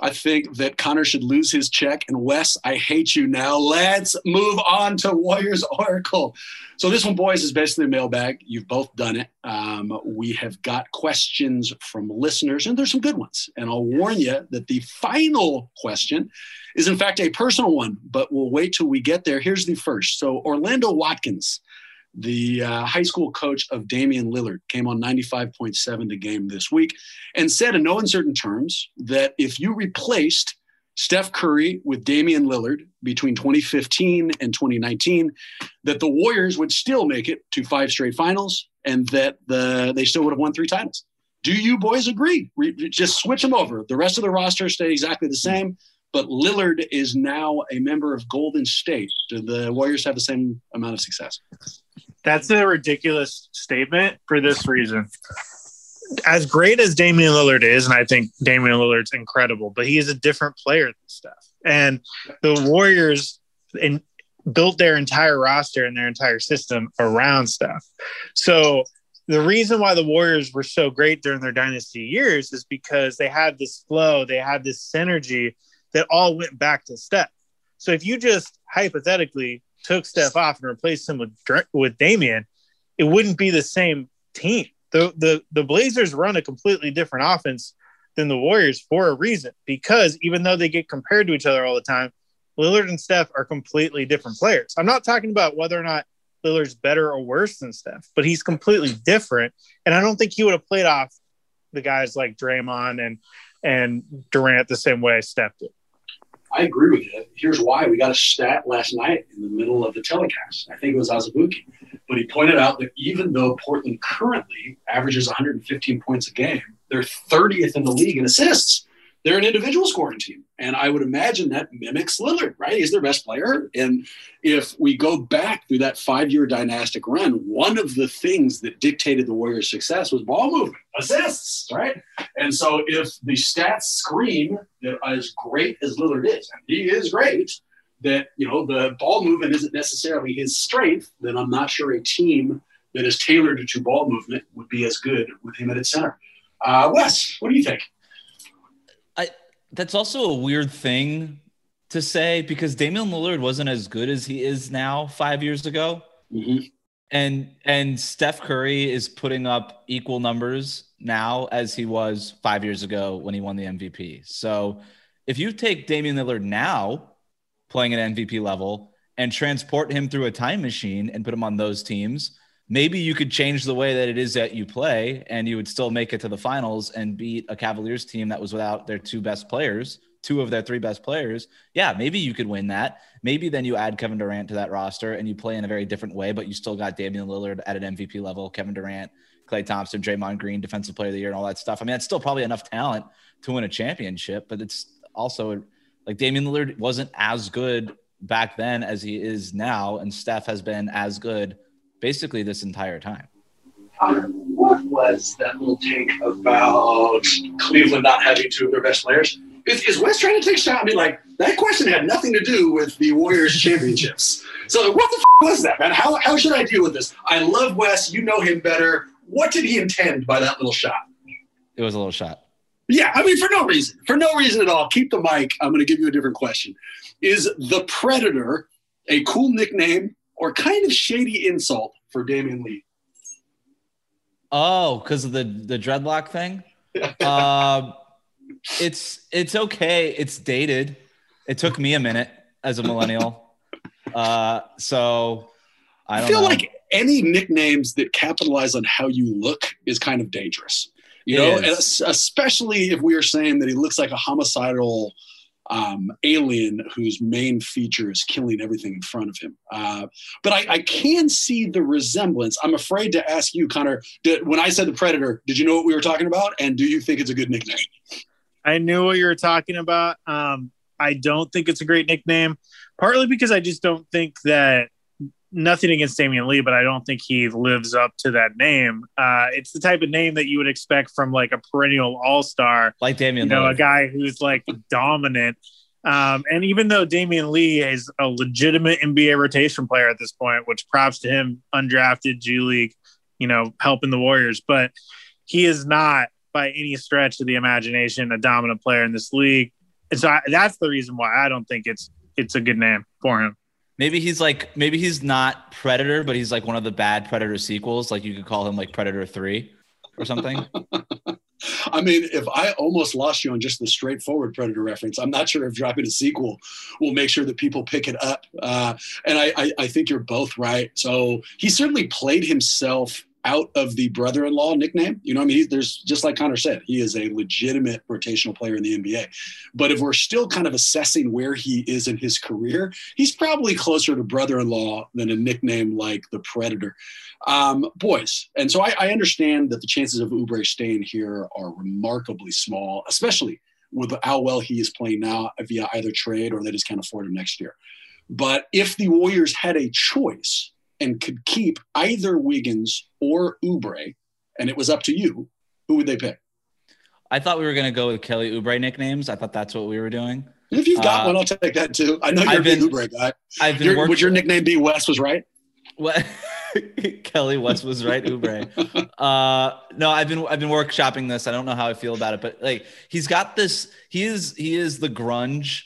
I 0.00 0.10
think 0.10 0.56
that 0.56 0.78
Connor 0.78 1.04
should 1.04 1.22
lose 1.22 1.52
his 1.52 1.68
check. 1.68 2.04
And 2.08 2.22
Wes, 2.22 2.56
I 2.64 2.76
hate 2.76 3.14
you 3.14 3.26
now. 3.26 3.58
Let's 3.58 4.16
move 4.24 4.58
on 4.60 4.96
to 4.98 5.12
Warriors 5.12 5.62
Oracle. 5.78 6.34
So 6.78 6.88
this 6.88 7.04
one, 7.04 7.14
boys, 7.14 7.44
is 7.44 7.52
basically 7.52 7.84
a 7.84 7.88
mailbag. 7.88 8.38
You've 8.40 8.66
both 8.66 8.94
done 8.96 9.16
it. 9.16 9.28
Um, 9.44 10.00
we 10.04 10.32
have 10.32 10.60
got 10.62 10.90
questions 10.92 11.72
from 11.80 12.08
listeners, 12.10 12.66
and 12.66 12.78
there's 12.78 12.90
some 12.90 13.02
good 13.02 13.18
ones. 13.18 13.50
And 13.58 13.68
I'll 13.68 13.84
warn 13.84 14.18
you 14.18 14.46
that 14.50 14.66
the 14.66 14.80
final 14.80 15.70
question 15.76 16.30
is, 16.76 16.88
in 16.88 16.96
fact, 16.96 17.20
a 17.20 17.28
personal 17.28 17.76
one, 17.76 17.98
but 18.02 18.32
we'll 18.32 18.50
wait 18.50 18.72
till 18.72 18.86
we 18.86 19.00
get 19.00 19.24
there. 19.24 19.40
Here's 19.40 19.66
the 19.66 19.74
first. 19.74 20.18
So 20.18 20.38
Orlando 20.38 20.90
Watkins 20.90 21.60
the 22.14 22.62
uh, 22.62 22.84
high 22.84 23.02
school 23.02 23.30
coach 23.32 23.66
of 23.70 23.88
Damian 23.88 24.30
Lillard, 24.32 24.58
came 24.68 24.86
on 24.86 25.00
95.7 25.00 26.08
the 26.08 26.16
game 26.16 26.48
this 26.48 26.70
week 26.70 26.94
and 27.36 27.50
said 27.50 27.74
in 27.74 27.82
no 27.82 27.98
uncertain 27.98 28.34
terms 28.34 28.90
that 28.96 29.34
if 29.38 29.60
you 29.60 29.74
replaced 29.74 30.56
Steph 30.96 31.32
Curry 31.32 31.80
with 31.84 32.04
Damian 32.04 32.46
Lillard 32.46 32.86
between 33.02 33.34
2015 33.34 34.32
and 34.40 34.52
2019, 34.52 35.30
that 35.84 36.00
the 36.00 36.10
Warriors 36.10 36.58
would 36.58 36.72
still 36.72 37.06
make 37.06 37.28
it 37.28 37.40
to 37.52 37.64
five 37.64 37.90
straight 37.90 38.14
finals 38.14 38.68
and 38.84 39.08
that 39.08 39.38
the, 39.46 39.92
they 39.94 40.04
still 40.04 40.24
would 40.24 40.32
have 40.32 40.38
won 40.38 40.52
three 40.52 40.66
titles. 40.66 41.04
Do 41.42 41.52
you 41.52 41.78
boys 41.78 42.06
agree? 42.06 42.50
Re- 42.56 42.90
just 42.90 43.18
switch 43.18 43.40
them 43.40 43.54
over. 43.54 43.84
The 43.88 43.96
rest 43.96 44.18
of 44.18 44.22
the 44.22 44.30
roster 44.30 44.68
stay 44.68 44.90
exactly 44.90 45.28
the 45.28 45.36
same, 45.36 45.78
but 46.12 46.26
Lillard 46.26 46.84
is 46.90 47.14
now 47.14 47.62
a 47.72 47.78
member 47.78 48.14
of 48.14 48.28
Golden 48.28 48.66
State. 48.66 49.10
Do 49.28 49.40
the 49.40 49.72
Warriors 49.72 50.04
have 50.04 50.16
the 50.16 50.20
same 50.20 50.60
amount 50.74 50.94
of 50.94 51.00
success? 51.00 51.40
That's 52.24 52.50
a 52.50 52.66
ridiculous 52.66 53.48
statement 53.52 54.18
for 54.26 54.40
this 54.40 54.66
reason. 54.66 55.08
As 56.26 56.44
great 56.44 56.80
as 56.80 56.94
Damian 56.94 57.32
Lillard 57.32 57.62
is, 57.62 57.86
and 57.86 57.94
I 57.94 58.04
think 58.04 58.30
Damian 58.42 58.76
Lillard's 58.76 59.12
incredible, 59.12 59.70
but 59.70 59.86
he 59.86 59.96
is 59.96 60.08
a 60.08 60.14
different 60.14 60.56
player 60.56 60.86
than 60.86 60.94
Steph. 61.06 61.32
And 61.64 62.00
the 62.42 62.66
Warriors 62.68 63.38
in, 63.78 64.02
built 64.52 64.78
their 64.78 64.96
entire 64.96 65.38
roster 65.38 65.84
and 65.84 65.96
their 65.96 66.08
entire 66.08 66.40
system 66.40 66.88
around 66.98 67.46
Steph. 67.46 67.84
So 68.34 68.84
the 69.28 69.40
reason 69.40 69.80
why 69.80 69.94
the 69.94 70.04
Warriors 70.04 70.52
were 70.52 70.62
so 70.62 70.90
great 70.90 71.22
during 71.22 71.40
their 71.40 71.52
dynasty 71.52 72.00
years 72.00 72.52
is 72.52 72.64
because 72.64 73.16
they 73.16 73.28
had 73.28 73.58
this 73.58 73.84
flow, 73.86 74.24
they 74.24 74.38
had 74.38 74.64
this 74.64 74.90
synergy 74.90 75.54
that 75.92 76.06
all 76.10 76.36
went 76.36 76.58
back 76.58 76.84
to 76.86 76.96
Steph. 76.96 77.30
So 77.78 77.92
if 77.92 78.04
you 78.04 78.18
just 78.18 78.58
hypothetically 78.68 79.62
took 79.84 80.06
Steph 80.06 80.36
off 80.36 80.60
and 80.60 80.68
replaced 80.68 81.08
him 81.08 81.18
with 81.18 81.36
with 81.72 81.98
Damian, 81.98 82.46
it 82.98 83.04
wouldn't 83.04 83.38
be 83.38 83.50
the 83.50 83.62
same 83.62 84.08
team. 84.34 84.66
The 84.92 85.12
the 85.16 85.42
the 85.52 85.64
Blazers 85.64 86.14
run 86.14 86.36
a 86.36 86.42
completely 86.42 86.90
different 86.90 87.26
offense 87.26 87.74
than 88.16 88.28
the 88.28 88.38
Warriors 88.38 88.80
for 88.80 89.08
a 89.08 89.14
reason 89.14 89.52
because 89.66 90.18
even 90.20 90.42
though 90.42 90.56
they 90.56 90.68
get 90.68 90.88
compared 90.88 91.26
to 91.28 91.32
each 91.32 91.46
other 91.46 91.64
all 91.64 91.74
the 91.74 91.80
time, 91.80 92.12
Lillard 92.58 92.88
and 92.88 93.00
Steph 93.00 93.30
are 93.36 93.44
completely 93.44 94.04
different 94.04 94.36
players. 94.38 94.74
I'm 94.76 94.86
not 94.86 95.04
talking 95.04 95.30
about 95.30 95.56
whether 95.56 95.78
or 95.78 95.82
not 95.82 96.04
Lillard's 96.44 96.74
better 96.74 97.10
or 97.10 97.22
worse 97.22 97.58
than 97.58 97.72
Steph, 97.72 98.08
but 98.14 98.24
he's 98.24 98.42
completely 98.42 98.92
different. 98.92 99.54
And 99.86 99.94
I 99.94 100.00
don't 100.00 100.16
think 100.16 100.32
he 100.32 100.42
would 100.42 100.52
have 100.52 100.66
played 100.66 100.86
off 100.86 101.14
the 101.72 101.82
guys 101.82 102.16
like 102.16 102.36
Draymond 102.36 103.04
and 103.04 103.18
and 103.62 104.02
Durant 104.30 104.68
the 104.68 104.76
same 104.76 105.00
way 105.00 105.20
Steph 105.20 105.52
did. 105.58 105.70
I 106.52 106.62
agree 106.62 106.90
with 106.90 107.06
you. 107.06 107.24
Here's 107.34 107.60
why. 107.60 107.86
We 107.86 107.96
got 107.96 108.10
a 108.10 108.14
stat 108.14 108.64
last 108.66 108.94
night 108.94 109.26
in 109.34 109.42
the 109.42 109.48
middle 109.48 109.86
of 109.86 109.94
the 109.94 110.02
telecast. 110.02 110.68
I 110.72 110.76
think 110.76 110.94
it 110.94 110.98
was 110.98 111.10
Azubuike. 111.10 111.54
But 112.08 112.18
he 112.18 112.26
pointed 112.26 112.58
out 112.58 112.80
that 112.80 112.90
even 112.96 113.32
though 113.32 113.56
Portland 113.64 114.02
currently 114.02 114.78
averages 114.88 115.28
115 115.28 116.00
points 116.00 116.28
a 116.28 116.32
game, 116.32 116.62
they're 116.90 117.02
30th 117.02 117.76
in 117.76 117.84
the 117.84 117.92
league 117.92 118.18
in 118.18 118.24
assists 118.24 118.86
they're 119.24 119.38
an 119.38 119.44
individual 119.44 119.86
scoring 119.86 120.18
team. 120.18 120.44
And 120.58 120.74
I 120.74 120.88
would 120.88 121.02
imagine 121.02 121.50
that 121.50 121.68
mimics 121.72 122.20
Lillard, 122.20 122.54
right? 122.58 122.74
He's 122.74 122.90
their 122.90 123.00
best 123.00 123.24
player. 123.24 123.70
And 123.74 124.06
if 124.42 124.74
we 124.78 124.96
go 124.96 125.18
back 125.18 125.68
through 125.68 125.78
that 125.78 125.98
five 125.98 126.30
year 126.30 126.46
dynastic 126.46 127.06
run, 127.06 127.34
one 127.46 127.78
of 127.78 127.94
the 127.94 128.08
things 128.08 128.60
that 128.60 128.80
dictated 128.80 129.26
the 129.26 129.34
Warriors' 129.34 129.70
success 129.70 130.12
was 130.12 130.22
ball 130.22 130.50
movement, 130.50 130.76
assists, 130.98 131.70
right? 131.72 132.00
And 132.36 132.54
so 132.54 132.82
if 132.86 133.18
the 133.22 133.34
stats 133.34 133.84
scream 133.84 134.58
that 134.82 134.98
as 135.06 135.32
great 135.36 135.78
as 135.82 135.96
Lillard 135.96 136.26
is, 136.26 136.50
and 136.52 136.62
he 136.66 136.90
is 136.90 137.12
great, 137.12 137.50
that, 138.02 138.28
you 138.36 138.48
know, 138.48 138.64
the 138.64 138.96
ball 138.98 139.22
movement 139.22 139.54
isn't 139.54 139.74
necessarily 139.74 140.32
his 140.32 140.58
strength, 140.58 141.10
then 141.20 141.36
I'm 141.36 141.50
not 141.50 141.68
sure 141.68 141.92
a 141.92 142.02
team 142.02 142.62
that 142.94 143.04
is 143.04 143.18
tailored 143.18 143.66
to 143.66 143.80
ball 143.80 144.10
movement 144.10 144.44
would 144.54 144.68
be 144.68 144.84
as 144.84 144.96
good 144.96 145.30
with 145.42 145.56
him 145.56 145.70
at 145.70 145.76
its 145.76 145.90
center. 145.90 146.18
Uh, 146.64 146.90
Wes, 146.92 147.36
what 147.40 147.50
do 147.50 147.56
you 147.56 147.62
think? 147.62 147.82
That's 149.72 149.94
also 149.94 150.30
a 150.30 150.34
weird 150.34 150.70
thing 150.70 151.40
to 151.90 152.00
say 152.00 152.42
because 152.42 152.74
Damian 152.74 153.08
Lillard 153.08 153.40
wasn't 153.40 153.68
as 153.68 153.88
good 153.88 154.08
as 154.08 154.26
he 154.26 154.42
is 154.42 154.70
now 154.70 155.06
five 155.06 155.42
years 155.42 155.66
ago. 155.66 156.02
Mm-hmm. 156.32 156.66
And 157.12 157.56
and 157.64 157.98
Steph 157.98 158.40
Curry 158.40 158.90
is 158.90 159.08
putting 159.08 159.46
up 159.46 159.82
equal 159.88 160.20
numbers 160.20 160.84
now 161.00 161.48
as 161.50 161.74
he 161.74 161.84
was 161.84 162.34
five 162.42 162.64
years 162.64 162.84
ago 162.84 163.16
when 163.16 163.34
he 163.34 163.40
won 163.40 163.56
the 163.56 163.64
MVP. 163.64 164.26
So 164.26 164.80
if 165.26 165.38
you 165.38 165.52
take 165.52 165.88
Damian 165.88 166.16
Lillard 166.16 166.42
now 166.42 167.14
playing 167.68 167.94
at 167.94 168.14
MVP 168.14 168.40
level 168.40 168.92
and 169.16 169.32
transport 169.32 169.90
him 169.90 170.08
through 170.08 170.26
a 170.26 170.30
time 170.30 170.62
machine 170.62 171.10
and 171.10 171.24
put 171.24 171.34
him 171.34 171.42
on 171.42 171.56
those 171.56 171.82
teams, 171.82 172.38
maybe 172.70 173.00
you 173.00 173.14
could 173.14 173.30
change 173.30 173.64
the 173.64 173.74
way 173.74 173.94
that 173.94 174.08
it 174.08 174.16
is 174.16 174.32
that 174.34 174.54
you 174.54 174.64
play 174.64 175.24
and 175.26 175.48
you 175.48 175.56
would 175.56 175.68
still 175.68 175.90
make 175.90 176.12
it 176.12 176.20
to 176.20 176.28
the 176.28 176.38
finals 176.38 176.90
and 176.90 177.16
beat 177.16 177.44
a 177.48 177.56
Cavaliers 177.56 178.04
team 178.04 178.28
that 178.28 178.40
was 178.40 178.52
without 178.52 178.86
their 178.86 178.98
two 178.98 179.20
best 179.20 179.48
players, 179.48 179.98
two 180.22 180.40
of 180.40 180.50
their 180.50 180.62
three 180.62 180.78
best 180.78 181.02
players. 181.02 181.48
Yeah, 181.74 181.92
maybe 181.98 182.20
you 182.20 182.32
could 182.32 182.46
win 182.46 182.68
that. 182.68 183.00
Maybe 183.24 183.48
then 183.48 183.64
you 183.64 183.74
add 183.74 183.98
Kevin 183.98 184.18
Durant 184.18 184.48
to 184.48 184.54
that 184.54 184.70
roster 184.70 185.14
and 185.14 185.26
you 185.26 185.34
play 185.34 185.56
in 185.56 185.64
a 185.64 185.68
very 185.68 185.84
different 185.84 186.14
way, 186.14 186.30
but 186.30 186.46
you 186.46 186.54
still 186.54 186.76
got 186.76 186.96
Damian 186.96 187.26
Lillard 187.26 187.60
at 187.66 187.76
an 187.76 187.96
MVP 187.96 188.22
level, 188.22 188.48
Kevin 188.48 188.72
Durant, 188.72 189.10
Klay 189.46 189.66
Thompson, 189.66 190.00
Draymond 190.00 190.38
Green, 190.38 190.60
defensive 190.60 190.94
player 190.94 191.08
of 191.08 191.14
the 191.14 191.18
year, 191.18 191.28
and 191.28 191.36
all 191.36 191.46
that 191.46 191.58
stuff. 191.58 191.82
I 191.82 191.84
mean, 191.84 191.92
that's 191.92 192.04
still 192.04 192.20
probably 192.20 192.44
enough 192.44 192.62
talent 192.70 193.04
to 193.42 193.52
win 193.52 193.64
a 193.64 193.68
championship, 193.68 194.48
but 194.48 194.60
it's 194.60 194.86
also 195.12 195.64
like 196.06 196.18
Damian 196.18 196.44
Lillard 196.44 196.78
wasn't 196.78 197.10
as 197.14 197.50
good 197.50 197.96
back 198.20 198.56
then 198.56 198.84
as 198.84 199.02
he 199.02 199.20
is 199.20 199.52
now, 199.52 199.98
and 199.98 200.14
Steph 200.14 200.46
has 200.46 200.62
been 200.62 200.88
as 200.88 201.18
good 201.18 201.56
basically 202.00 202.42
this 202.42 202.62
entire 202.62 202.98
time. 202.98 203.28
Um, 204.00 204.56
what 204.56 204.82
was 204.84 205.36
that 205.38 205.58
little 205.58 205.76
take 205.76 206.10
about 206.22 207.22
Cleveland 207.58 208.02
not 208.02 208.22
having 208.22 208.50
two 208.50 208.66
of 208.66 208.72
their 208.72 208.82
best 208.82 209.04
players? 209.04 209.38
Is, 209.66 209.84
is 209.84 210.00
Wes 210.00 210.18
trying 210.18 210.40
to 210.40 210.46
take 210.46 210.56
a 210.56 210.60
shot? 210.60 210.82
I 210.82 210.84
mean, 210.84 210.96
like 210.96 211.20
that 211.38 211.58
question 211.58 211.86
had 211.86 212.06
nothing 212.06 212.32
to 212.32 212.40
do 212.40 212.72
with 212.72 212.96
the 212.96 213.12
Warriors 213.12 213.60
championships. 213.60 214.44
So 214.68 214.90
what 214.90 215.10
the 215.10 215.16
f- 215.18 215.50
was 215.50 215.62
that, 215.62 215.78
man? 215.78 215.92
How, 215.92 216.16
how 216.16 216.36
should 216.36 216.52
I 216.52 216.64
deal 216.64 216.82
with 216.82 216.94
this? 216.94 217.14
I 217.26 217.40
love 217.40 217.76
Wes. 217.76 218.12
You 218.12 218.22
know 218.22 218.40
him 218.40 218.60
better. 218.60 219.06
What 219.26 219.52
did 219.52 219.64
he 219.64 219.78
intend 219.78 220.26
by 220.26 220.40
that 220.40 220.58
little 220.58 220.72
shot? 220.72 221.02
It 221.76 221.82
was 221.82 221.94
a 221.94 221.98
little 221.98 222.10
shot. 222.10 222.40
Yeah, 222.88 223.12
I 223.14 223.22
mean, 223.22 223.36
for 223.36 223.48
no 223.52 223.66
reason. 223.66 223.98
For 224.06 224.16
no 224.16 224.34
reason 224.34 224.62
at 224.62 224.68
all. 224.68 224.88
Keep 224.88 225.10
the 225.10 225.20
mic. 225.20 225.52
I'm 225.60 225.68
going 225.70 225.80
to 225.80 225.84
give 225.84 226.00
you 226.00 226.08
a 226.08 226.10
different 226.10 226.36
question. 226.36 226.74
Is 227.20 227.44
the 227.44 227.84
Predator 227.86 228.68
a 229.08 229.22
cool 229.24 229.50
nickname 229.50 230.16
or 230.40 230.52
kind 230.52 230.84
of 230.84 230.92
shady 230.92 231.46
insult 231.46 231.92
for 232.10 232.24
Damion 232.24 232.64
Lee? 232.64 232.84
Oh, 234.50 234.98
because 234.98 235.24
of 235.24 235.32
the 235.32 235.44
the 235.44 235.78
dreadlock 235.78 236.28
thing. 236.28 236.64
uh, 237.20 237.92
it's 238.80 239.26
it's 239.30 239.54
okay. 239.54 240.10
It's 240.16 240.38
dated. 240.38 240.96
It 241.46 241.58
took 241.58 241.78
me 241.78 241.94
a 241.94 242.00
minute 242.00 242.30
as 242.64 242.78
a 242.80 242.82
millennial. 242.82 243.46
Uh, 244.12 244.62
so 244.76 245.50
I, 246.08 246.24
I 246.24 246.26
feel 246.26 246.40
know. 246.40 246.48
like 246.48 246.72
any 246.90 247.22
nicknames 247.22 247.94
that 247.94 248.12
capitalize 248.12 248.74
on 248.74 248.82
how 248.82 249.06
you 249.06 249.32
look 249.38 249.76
is 249.86 250.00
kind 250.00 250.20
of 250.20 250.32
dangerous. 250.32 250.90
You 251.26 251.40
it 251.40 251.62
know, 251.62 251.68
especially 251.78 252.90
if 252.90 253.00
we 253.00 253.14
are 253.14 253.22
saying 253.22 253.60
that 253.60 253.68
he 253.68 253.76
looks 253.76 254.00
like 254.00 254.10
a 254.10 254.16
homicidal 254.16 255.14
um, 255.70 256.10
alien 256.24 256.84
whose 256.94 257.20
main 257.22 257.60
feature 257.60 258.10
is 258.10 258.24
killing 258.24 258.60
everything 258.60 258.94
in 258.94 259.02
front 259.02 259.30
of 259.30 259.36
him. 259.40 259.56
Uh, 259.72 260.08
but 260.42 260.52
I, 260.52 260.66
I, 260.68 260.78
can 260.80 261.28
see 261.28 261.66
the 261.66 261.82
resemblance. 261.82 262.58
I'm 262.62 262.74
afraid 262.74 263.12
to 263.12 263.30
ask 263.30 263.54
you, 263.54 263.68
Connor, 263.68 264.02
did, 264.24 264.46
when 264.46 264.58
I 264.58 264.68
said 264.68 264.88
the 264.88 264.92
Predator, 264.92 265.42
did 265.46 265.56
you 265.56 265.64
know 265.64 265.76
what 265.76 265.84
we 265.84 265.94
were 265.94 266.00
talking 266.00 266.26
about? 266.26 266.54
And 266.58 266.76
do 266.76 266.84
you 266.84 267.00
think 267.00 267.20
it's 267.20 267.30
a 267.30 267.34
good 267.34 267.50
nickname? 267.50 267.78
I 268.64 268.78
knew 268.78 269.04
what 269.04 269.16
you 269.16 269.26
were 269.26 269.36
talking 269.36 269.76
about. 269.76 270.16
Um, 270.26 270.72
I 270.98 271.14
don't 271.14 271.50
think 271.52 271.68
it's 271.68 271.80
a 271.80 271.86
great 271.86 272.08
nickname, 272.08 272.58
partly 272.98 273.26
because 273.26 273.52
I 273.52 273.60
just 273.60 273.80
don't 273.80 274.06
think 274.10 274.36
that 274.44 274.88
nothing 275.52 275.90
against 275.90 276.18
Damion 276.18 276.46
Lee, 276.46 276.60
but 276.60 276.72
I 276.72 276.82
don't 276.82 277.02
think 277.04 277.20
he 277.24 277.48
lives 277.48 277.94
up 277.94 278.12
to 278.18 278.32
that 278.32 278.56
name. 278.56 279.04
Uh, 279.18 279.46
it's 279.52 279.72
the 279.72 279.80
type 279.80 280.02
of 280.02 280.10
name 280.10 280.34
that 280.34 280.46
you 280.46 280.58
would 280.58 280.68
expect 280.68 281.10
from 281.14 281.32
like 281.32 281.52
a 281.52 281.58
perennial 281.72 282.20
all 282.24 282.42
star, 282.42 282.94
like 283.00 283.16
Damian, 283.16 283.48
You 283.48 283.54
know, 283.54 283.64
Lee. 283.64 283.72
a 283.72 283.74
guy 283.74 284.06
who's 284.08 284.40
like 284.40 284.64
dominant. 284.88 285.56
Um, 286.04 286.44
and 286.50 286.64
even 286.64 286.88
though 286.88 287.04
Damion 287.04 287.50
Lee 287.50 287.82
is 287.82 288.10
a 288.18 288.26
legitimate 288.26 289.00
NBA 289.00 289.36
rotation 289.38 289.86
player 289.86 290.08
at 290.08 290.18
this 290.18 290.32
point, 290.32 290.66
which 290.66 290.88
props 290.88 291.18
to 291.20 291.28
him, 291.28 291.62
undrafted 291.74 292.38
G 292.40 292.60
League, 292.60 292.94
you 293.38 293.46
know, 293.46 293.74
helping 293.80 294.10
the 294.10 294.18
Warriors, 294.18 294.62
but 294.66 294.92
he 295.44 295.66
is 295.66 295.84
not 295.84 296.28
by 296.52 296.70
any 296.70 296.96
stretch 296.96 297.40
of 297.40 297.46
the 297.46 297.54
imagination 297.56 298.32
a 298.32 298.38
dominant 298.38 298.82
player 298.82 299.04
in 299.04 299.12
this 299.12 299.32
league. 299.32 299.72
And 300.10 300.18
so 300.18 300.28
I, 300.28 300.40
that's 300.46 300.78
the 300.78 300.88
reason 300.88 301.16
why 301.16 301.44
I 301.44 301.48
don't 301.48 301.64
think 301.66 301.86
it's 301.86 302.10
it's 302.36 302.54
a 302.54 302.60
good 302.60 302.78
name 302.78 303.04
for 303.20 303.42
him. 303.42 303.56
Maybe 304.00 304.18
he's 304.18 304.40
like 304.40 304.74
maybe 304.78 304.96
he's 304.96 305.22
not 305.22 305.72
Predator, 305.72 306.24
but 306.24 306.34
he's 306.34 306.50
like 306.50 306.64
one 306.64 306.74
of 306.74 306.84
the 306.84 306.90
bad 306.90 307.28
Predator 307.28 307.58
sequels. 307.58 308.10
Like 308.10 308.24
you 308.24 308.34
could 308.34 308.46
call 308.46 308.66
him 308.66 308.74
like 308.74 308.94
Predator 308.94 309.26
Three 309.26 309.74
or 310.16 310.24
something. 310.24 310.64
I 311.92 312.00
mean, 312.00 312.26
if 312.32 312.48
I 312.48 312.72
almost 312.78 313.14
lost 313.14 313.44
you 313.44 313.52
on 313.52 313.60
just 313.60 313.78
the 313.78 313.86
straightforward 313.86 314.54
Predator 314.54 314.82
reference, 314.82 315.18
I'm 315.18 315.28
not 315.28 315.50
sure 315.50 315.66
if 315.66 315.74
dropping 315.74 316.06
a 316.06 316.10
sequel 316.10 316.56
will 316.98 317.12
make 317.12 317.28
sure 317.28 317.44
that 317.44 317.58
people 317.58 317.82
pick 317.82 318.08
it 318.08 318.16
up. 318.24 318.46
Uh, 318.62 318.94
and 319.26 319.38
I, 319.38 319.52
I, 319.54 319.72
I 319.80 319.86
think 319.86 320.08
you're 320.08 320.20
both 320.20 320.56
right. 320.56 320.90
So 320.94 321.42
he 321.58 321.68
certainly 321.68 322.06
played 322.06 322.46
himself 322.46 323.22
out 323.44 323.70
of 323.74 323.96
the 323.96 324.08
brother-in-law 324.10 324.74
nickname. 324.74 325.20
You 325.22 325.34
know, 325.34 325.42
I 325.42 325.44
mean, 325.44 325.66
there's 325.70 325.98
just 325.98 326.24
like 326.24 326.36
Connor 326.36 326.56
said, 326.56 326.82
he 326.86 327.00
is 327.00 327.16
a 327.16 327.32
legitimate 327.32 328.02
rotational 328.08 328.56
player 328.56 328.76
in 328.76 328.82
the 328.82 328.98
NBA. 328.98 329.28
But 329.74 329.90
if 329.90 330.00
we're 330.00 330.12
still 330.12 330.46
kind 330.46 330.66
of 330.66 330.74
assessing 330.74 331.32
where 331.32 331.54
he 331.54 331.80
is 331.80 332.08
in 332.08 332.16
his 332.16 332.38
career, 332.38 332.92
he's 333.16 333.34
probably 333.34 333.74
closer 333.74 334.14
to 334.14 334.22
brother-in-law 334.22 335.08
than 335.14 335.30
a 335.30 335.36
nickname 335.36 335.96
like 335.96 336.24
the 336.32 336.40
Predator. 336.40 336.94
Um, 337.46 337.90
boys, 337.96 338.50
and 338.56 338.70
so 338.70 338.82
I, 338.82 338.94
I 338.98 339.12
understand 339.12 339.70
that 339.70 339.80
the 339.80 339.86
chances 339.86 340.20
of 340.20 340.30
Oubre 340.30 340.64
staying 340.66 341.02
here 341.02 341.48
are 341.56 341.74
remarkably 341.74 342.50
small, 342.50 343.04
especially 343.08 343.60
with 343.92 344.12
how 344.22 344.40
well 344.40 344.60
he 344.60 344.80
is 344.80 344.90
playing 344.90 345.20
now 345.20 345.50
via 345.62 345.88
either 345.94 346.12
trade 346.14 346.52
or 346.52 346.62
they 346.62 346.70
just 346.70 346.86
can't 346.86 347.00
afford 347.00 347.26
him 347.26 347.34
next 347.34 347.60
year. 347.60 347.74
But 348.28 348.66
if 348.72 348.96
the 348.96 349.08
Warriors 349.08 349.56
had 349.56 349.76
a 349.76 349.90
choice 349.90 350.70
and 351.00 351.20
could 351.20 351.44
keep 351.44 351.78
either 351.94 352.38
Wiggins 352.38 353.08
or 353.20 353.58
Oubre, 353.64 354.14
and 354.58 354.68
it 354.68 354.76
was 354.76 354.90
up 354.90 355.02
to 355.04 355.18
you, 355.18 355.48
who 355.88 355.96
would 355.96 356.06
they 356.06 356.16
pick? 356.16 356.40
I 357.30 357.38
thought 357.38 357.58
we 357.58 357.64
were 357.64 357.74
going 357.74 357.86
to 357.86 357.92
go 357.92 358.08
with 358.08 358.22
Kelly 358.22 358.50
Oubre 358.50 358.80
nicknames. 358.80 359.28
I 359.28 359.36
thought 359.36 359.52
that's 359.52 359.74
what 359.74 359.86
we 359.86 360.00
were 360.00 360.10
doing. 360.10 360.44
If 360.70 360.86
you've 360.86 361.02
got 361.02 361.22
uh, 361.22 361.26
one, 361.26 361.36
I'll 361.36 361.44
take 361.44 361.74
that 361.74 361.94
too. 361.94 362.18
I 362.22 362.30
know 362.30 362.42
you're 362.42 362.60
a 362.60 362.64
Oubre 362.64 363.10
guy. 363.10 363.32
I've 363.60 363.78
been 363.78 363.96
your, 363.96 364.08
would 364.08 364.20
your 364.20 364.30
nickname 364.30 364.64
be 364.64 364.76
Wes 364.76 365.08
was 365.08 365.18
right? 365.18 365.44
What? 365.96 366.24
Kelly 367.24 367.58
West 367.58 367.84
was 367.84 368.04
right, 368.04 368.24
Oubre. 368.24 368.68
Uh, 369.20 369.78
no, 369.98 370.08
I've 370.10 370.28
been 370.28 370.46
I've 370.46 370.60
been 370.60 370.70
workshopping 370.70 371.28
this. 371.28 371.46
I 371.46 371.50
don't 371.50 371.66
know 371.66 371.74
how 371.74 371.88
I 371.88 371.94
feel 371.94 372.14
about 372.14 372.32
it, 372.32 372.40
but 372.40 372.62
like 372.62 372.86
he's 373.10 373.26
got 373.26 373.54
this. 373.54 373.92
He 374.08 374.22
is 374.22 374.56
he 374.56 374.76
is 374.76 374.98
the 374.98 375.10
grunge 375.10 375.82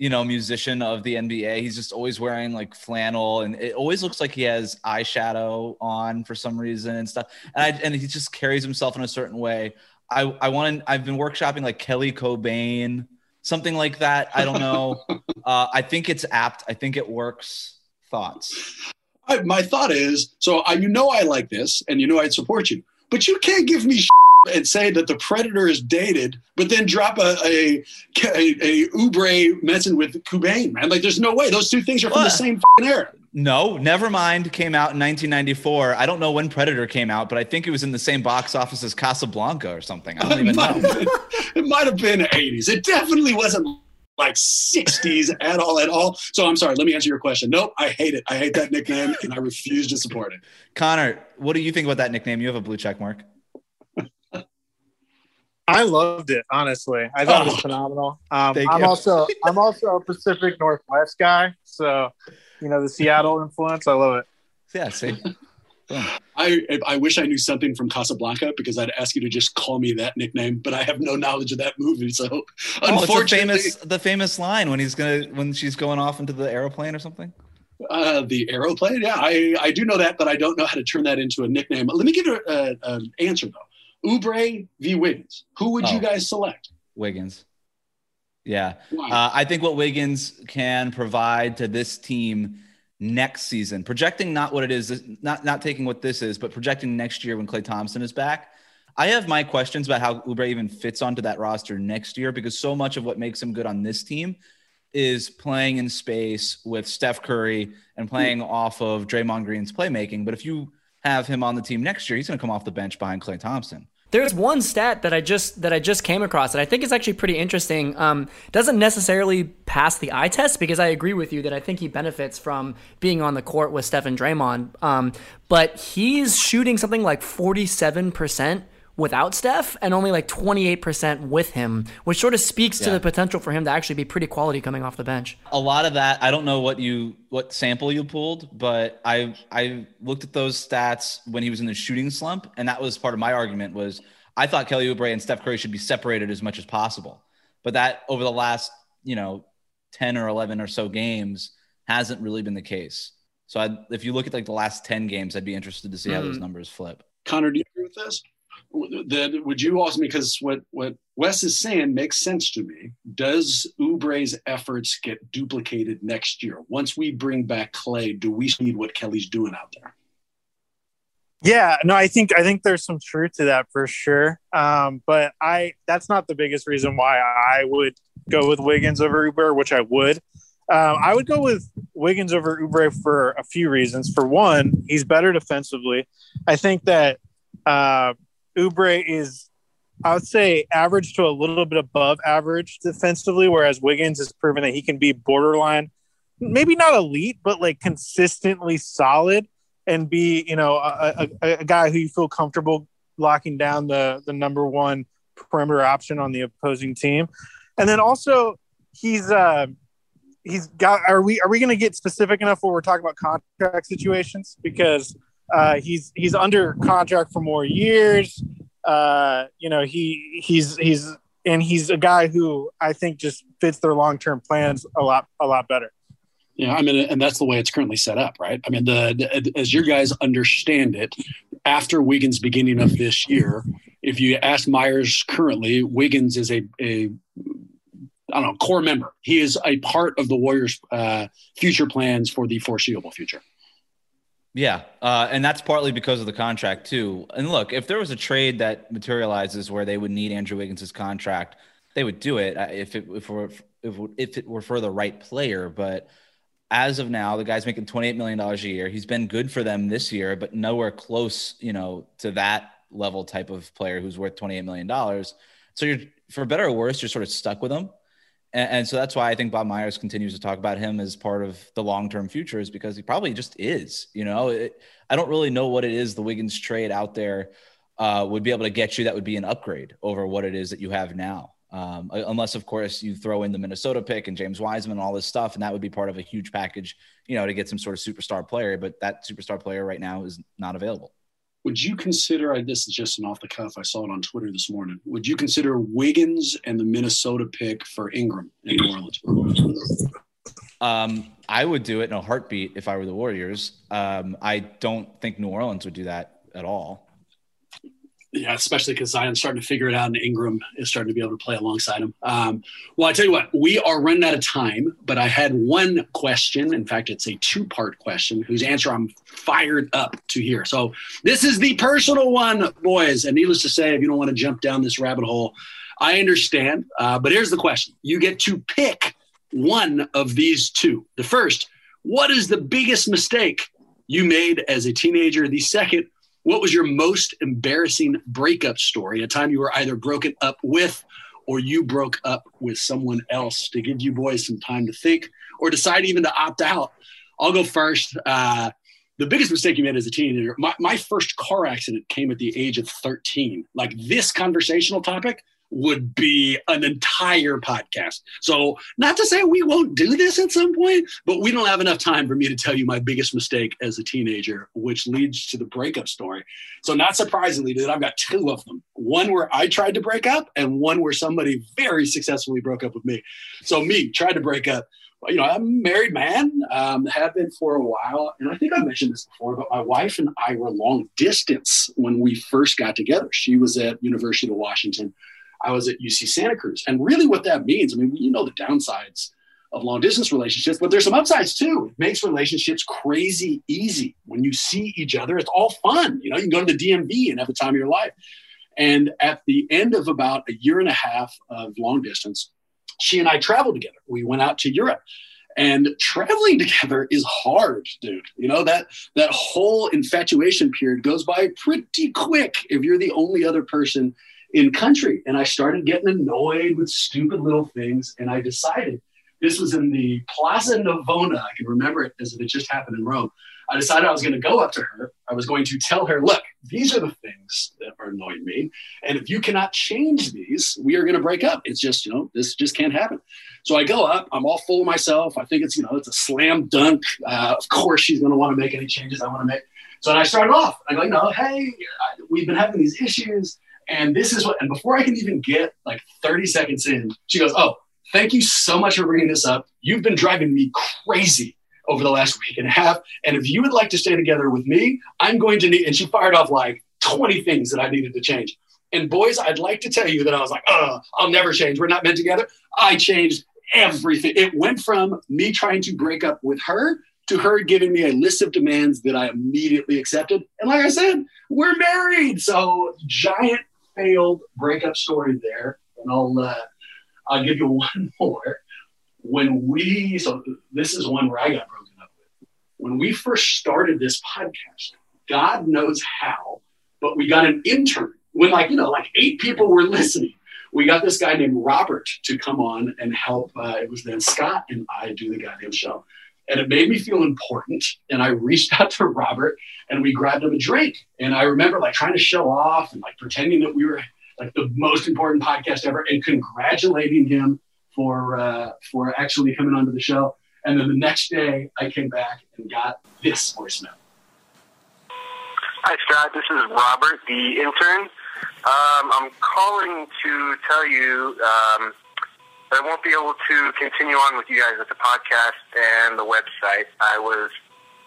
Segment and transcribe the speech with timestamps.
[0.00, 1.60] you know, musician of the NBA.
[1.60, 6.24] He's just always wearing like flannel and it always looks like he has eyeshadow on
[6.24, 7.30] for some reason and stuff.
[7.54, 9.74] And I, and he just carries himself in a certain way.
[10.10, 13.08] I, I want I've been workshopping like Kelly Cobain,
[13.42, 14.30] something like that.
[14.34, 15.04] I don't know.
[15.44, 16.64] uh, I think it's apt.
[16.66, 17.78] I think it works.
[18.10, 18.92] Thoughts?
[19.28, 22.32] I, my thought is, so I, you know, I like this and you know, I'd
[22.32, 24.00] support you, but you can't give me
[24.52, 27.84] and say that the predator is dated, but then drop a a,
[28.34, 30.88] a, a Oubre messing with Cobain, man.
[30.88, 32.24] Like, there's no way those two things are from what?
[32.24, 33.12] the same era.
[33.32, 35.94] No, Nevermind came out in 1994.
[35.94, 38.22] I don't know when Predator came out, but I think it was in the same
[38.22, 40.18] box office as Casablanca or something.
[40.18, 40.72] I don't even know.
[40.74, 41.06] Been,
[41.54, 42.68] it might have been 80s.
[42.68, 43.68] It definitely wasn't
[44.18, 46.18] like 60s at all at all.
[46.32, 46.74] So I'm sorry.
[46.74, 47.50] Let me answer your question.
[47.50, 48.24] Nope, I hate it.
[48.28, 50.40] I hate that nickname, and I refuse to support it.
[50.74, 52.40] Connor, what do you think about that nickname?
[52.40, 53.22] You have a blue check mark.
[55.74, 57.08] I loved it, honestly.
[57.14, 57.60] I thought oh, it was oh.
[57.60, 58.20] phenomenal.
[58.30, 58.86] Um, I'm you.
[58.86, 62.10] also I'm also a Pacific Northwest guy, so
[62.60, 63.86] you know the Seattle influence.
[63.86, 64.26] I love it.
[64.74, 65.16] Yeah, see.
[66.36, 69.78] I I wish I knew something from Casablanca because I'd ask you to just call
[69.78, 72.10] me that nickname, but I have no knowledge of that movie.
[72.10, 72.42] So oh,
[72.82, 76.50] unfortunately, the famous the famous line when he's gonna when she's going off into the
[76.50, 77.32] aeroplane or something.
[77.88, 80.84] Uh, the aeroplane, yeah, I I do know that, but I don't know how to
[80.84, 81.88] turn that into a nickname.
[81.92, 83.69] Let me give an answer though.
[84.04, 84.94] Oubre v.
[84.94, 85.44] Wiggins.
[85.58, 86.70] Who would oh, you guys select?
[86.94, 87.44] Wiggins.
[88.44, 88.74] Yeah.
[88.92, 92.60] Uh, I think what Wiggins can provide to this team
[92.98, 96.96] next season, projecting not what it is, not, not taking what this is, but projecting
[96.96, 98.48] next year when Klay Thompson is back.
[98.96, 102.58] I have my questions about how Oubre even fits onto that roster next year because
[102.58, 104.36] so much of what makes him good on this team
[104.92, 110.24] is playing in space with Steph Curry and playing off of Draymond Green's playmaking.
[110.24, 112.64] But if you have him on the team next year, he's going to come off
[112.64, 113.88] the bench behind Klay Thompson.
[114.10, 116.90] There's one stat that I just that I just came across that I think is
[116.90, 117.96] actually pretty interesting.
[117.96, 121.78] Um, doesn't necessarily pass the eye test because I agree with you that I think
[121.78, 124.70] he benefits from being on the court with Stephen Draymond.
[124.82, 125.12] Um,
[125.48, 128.64] but he's shooting something like 47 percent
[129.00, 132.86] without Steph and only like 28% with him, which sort of speaks yeah.
[132.86, 135.38] to the potential for him to actually be pretty quality coming off the bench.
[135.50, 139.34] A lot of that, I don't know what you what sample you pulled, but I
[139.50, 142.98] I looked at those stats when he was in the shooting slump and that was
[142.98, 144.02] part of my argument was
[144.36, 147.22] I thought Kelly Oubre and Steph Curry should be separated as much as possible.
[147.62, 148.70] But that over the last,
[149.02, 149.46] you know,
[149.92, 151.52] 10 or 11 or so games
[151.88, 153.12] hasn't really been the case.
[153.46, 155.98] So I'd, if you look at like the last 10 games, I'd be interested to
[155.98, 156.40] see how those mm.
[156.40, 157.02] numbers flip.
[157.24, 158.22] Connor, do you agree with this?
[158.72, 162.92] That would you also because what what Wes is saying makes sense to me.
[163.14, 166.60] Does Oubre's efforts get duplicated next year?
[166.68, 168.18] Once we bring back Klay?
[168.18, 169.94] do we need what Kelly's doing out there?
[171.42, 174.38] Yeah, no, I think I think there's some truth to that for sure.
[174.52, 177.94] Um, but I that's not the biggest reason why I would
[178.30, 180.18] go with Wiggins over Oubre, which I would.
[180.70, 184.12] Um, I would go with Wiggins over Oubre for a few reasons.
[184.14, 186.06] For one, he's better defensively.
[186.46, 187.18] I think that
[187.66, 188.14] uh,
[188.60, 189.48] Oubre is,
[190.04, 194.62] I would say, average to a little bit above average defensively, whereas Wiggins has proven
[194.62, 195.90] that he can be borderline,
[196.38, 199.46] maybe not elite, but like consistently solid
[199.86, 202.86] and be, you know, a, a, a guy who you feel comfortable
[203.18, 205.04] locking down the the number one
[205.36, 207.28] perimeter option on the opposing team.
[207.78, 208.58] And then also
[208.92, 209.66] he's uh
[210.44, 213.16] he's got are we are we going to get specific enough where we're talking about
[213.16, 215.16] contract situations because
[215.52, 218.42] uh he's he's under contract for more years
[218.84, 223.78] uh you know he he's he's and he's a guy who I think just fits
[223.78, 225.92] their long-term plans a lot a lot better.
[226.56, 228.60] Yeah, I mean, and that's the way it's currently set up, right?
[228.66, 231.14] I mean, the, the as your guys understand it,
[231.64, 233.64] after Wiggins' beginning of this year,
[234.02, 237.10] if you ask Myers currently, Wiggins is a, a
[238.32, 239.14] I don't know core member.
[239.22, 243.40] He is a part of the Warriors' uh, future plans for the foreseeable future.
[244.52, 247.26] Yeah, uh, and that's partly because of the contract too.
[247.34, 250.90] And look, if there was a trade that materializes where they would need Andrew Wiggins'
[250.90, 251.56] contract,
[251.94, 253.50] they would do it uh, if it if, were,
[253.82, 255.68] if, it were for the right player.
[255.68, 256.08] But
[256.70, 258.88] as of now, the guy's making $28 million a year.
[258.88, 263.24] He's been good for them this year, but nowhere close, you know, to that level
[263.24, 265.24] type of player who's worth $28 million.
[265.74, 265.98] So you're,
[266.30, 267.90] for better or worse, you're sort of stuck with him.
[268.52, 271.16] And, and so that's why I think Bob Myers continues to talk about him as
[271.16, 275.16] part of the long-term future is because he probably just is, you know, it, I
[275.16, 277.50] don't really know what it is the Wiggins trade out there
[277.98, 280.54] uh, would be able to get you that would be an upgrade over what it
[280.54, 281.52] is that you have now.
[281.72, 285.12] Um, unless, of course, you throw in the Minnesota pick and James Wiseman and all
[285.12, 286.96] this stuff, and that would be part of a huge package,
[287.28, 288.76] you know, to get some sort of superstar player.
[288.76, 291.12] But that superstar player right now is not available.
[291.64, 292.62] Would you consider?
[292.62, 293.74] This is just an off the cuff.
[293.76, 294.98] I saw it on Twitter this morning.
[295.04, 300.06] Would you consider Wiggins and the Minnesota pick for Ingram in New Orleans?
[300.80, 303.72] Um, I would do it in a heartbeat if I were the Warriors.
[303.90, 307.09] Um, I don't think New Orleans would do that at all.
[308.32, 311.20] Yeah, especially because Zion's starting to figure it out, and Ingram is starting to be
[311.20, 312.14] able to play alongside him.
[312.22, 312.62] Um,
[312.96, 316.06] well, I tell you what, we are running out of time, but I had one
[316.12, 316.72] question.
[316.72, 320.64] In fact, it's a two-part question whose answer I'm fired up to hear.
[320.64, 320.92] So
[321.24, 323.24] this is the personal one, boys.
[323.24, 325.54] And needless to say, if you don't want to jump down this rabbit hole,
[326.00, 326.84] I understand.
[327.00, 329.16] Uh, but here's the question: You get to pick
[329.50, 331.04] one of these two.
[331.16, 331.68] The first,
[332.02, 333.68] what is the biggest mistake
[334.06, 335.48] you made as a teenager?
[335.48, 336.06] The second
[336.42, 339.22] what was your most embarrassing breakup story?
[339.22, 341.04] A time you were either broken up with
[341.46, 345.28] or you broke up with someone else to give you boys some time to think
[345.58, 346.92] or decide even to opt out.
[347.38, 348.16] I'll go first.
[348.24, 348.70] Uh,
[349.18, 352.38] the biggest mistake you made as a teenager, my, my first car accident came at
[352.38, 353.66] the age of 13.
[353.74, 358.20] Like this conversational topic would be an entire podcast.
[358.40, 361.80] So, not to say we won't do this at some point, but we don't have
[361.80, 365.46] enough time for me to tell you my biggest mistake as a teenager, which leads
[365.46, 366.44] to the breakup story.
[366.82, 370.26] So, not surprisingly, dude, I've got two of them one where I tried to break
[370.26, 373.22] up, and one where somebody very successfully broke up with me.
[373.62, 374.88] So, me tried to break up.
[375.28, 378.34] You know, I'm a married man, um, have been for a while.
[378.40, 381.90] And I think I mentioned this before, but my wife and I were long distance
[381.96, 383.28] when we first got together.
[383.30, 385.12] She was at University of Washington
[385.62, 386.84] I was at UC Santa Cruz.
[386.86, 389.30] And really, what that means, I mean, you know the downsides
[389.72, 391.90] of long distance relationships, but there's some upsides too.
[391.90, 394.16] It makes relationships crazy easy.
[394.26, 396.20] When you see each other, it's all fun.
[396.22, 398.12] You know, you can go to the DMV and have the time of your life.
[398.76, 402.50] And at the end of about a year and a half of long distance,
[402.98, 403.98] she and I traveled together.
[404.06, 405.02] We went out to Europe.
[405.56, 408.26] And traveling together is hard, dude.
[408.36, 413.44] You know that that whole infatuation period goes by pretty quick if you're the only
[413.44, 414.14] other person
[414.54, 415.22] in country.
[415.26, 418.14] And I started getting annoyed with stupid little things.
[418.18, 419.00] And I decided
[419.40, 421.38] this was in the Plaza Navona.
[421.38, 423.30] I can remember it as if it just happened in Rome.
[423.70, 425.12] I decided I was going to go up to her.
[425.28, 428.70] I was going to tell her, look, these are the things that are annoying me.
[429.04, 431.62] And if you cannot change these, we are going to break up.
[431.64, 433.20] It's just, you know, this just can't happen.
[433.62, 434.28] So I go up.
[434.32, 435.38] I'm all full of myself.
[435.38, 437.02] I think it's, you know, it's a slam dunk.
[437.24, 439.62] Uh, of course, she's going to want to make any changes I want to make.
[440.00, 440.80] So I started off.
[440.88, 441.72] I go, you know, hey,
[442.28, 443.58] we've been having these issues.
[443.90, 447.38] And this is what, and before I can even get like 30 seconds in, she
[447.38, 447.74] goes, Oh,
[448.12, 449.66] thank you so much for bringing this up.
[449.82, 450.72] You've been driving me
[451.04, 451.56] crazy
[451.88, 452.98] over the last week and a half.
[453.24, 455.94] And if you would like to stay together with me, I'm going to need, and
[455.94, 458.56] she fired off like 20 things that I needed to change.
[458.92, 461.78] And boys, I'd like to tell you that I was like, oh, I'll never change.
[461.78, 462.48] We're not meant together.
[462.78, 464.32] I changed everything.
[464.36, 468.12] It went from me trying to break up with her to her giving me a
[468.12, 470.42] list of demands that I immediately accepted.
[470.60, 472.40] And like I said, we're married.
[472.40, 473.60] So giant
[474.00, 475.78] failed breakup story there.
[475.98, 476.54] And I'll uh,
[477.28, 478.58] I'll give you one more.
[479.22, 482.48] When we so this is one where I got broken up with.
[482.78, 484.92] When we first started this podcast,
[485.28, 486.62] God knows how,
[487.00, 490.34] but we got an intern when like you know like eight people were listening
[490.72, 493.52] we got this guy named Robert to come on and help.
[493.56, 496.04] Uh, it was then Scott and I do the goddamn show.
[496.50, 497.84] And it made me feel important.
[498.10, 499.56] And I reached out to Robert
[499.88, 500.96] and we grabbed him a drink.
[501.18, 504.02] And I remember like trying to show off and like pretending that we were
[504.38, 507.60] like the most important podcast ever and congratulating him
[507.94, 510.36] for uh, for actually coming onto the show.
[510.64, 513.94] And then the next day I came back and got this voicemail.
[515.82, 516.32] Hi, Scott.
[516.34, 518.08] This is Robert, the intern.
[518.64, 521.92] Um, I'm calling to tell you um,
[522.72, 526.22] I won't be able to continue on with you guys at the podcast and the
[526.22, 526.86] website.
[527.00, 527.50] I was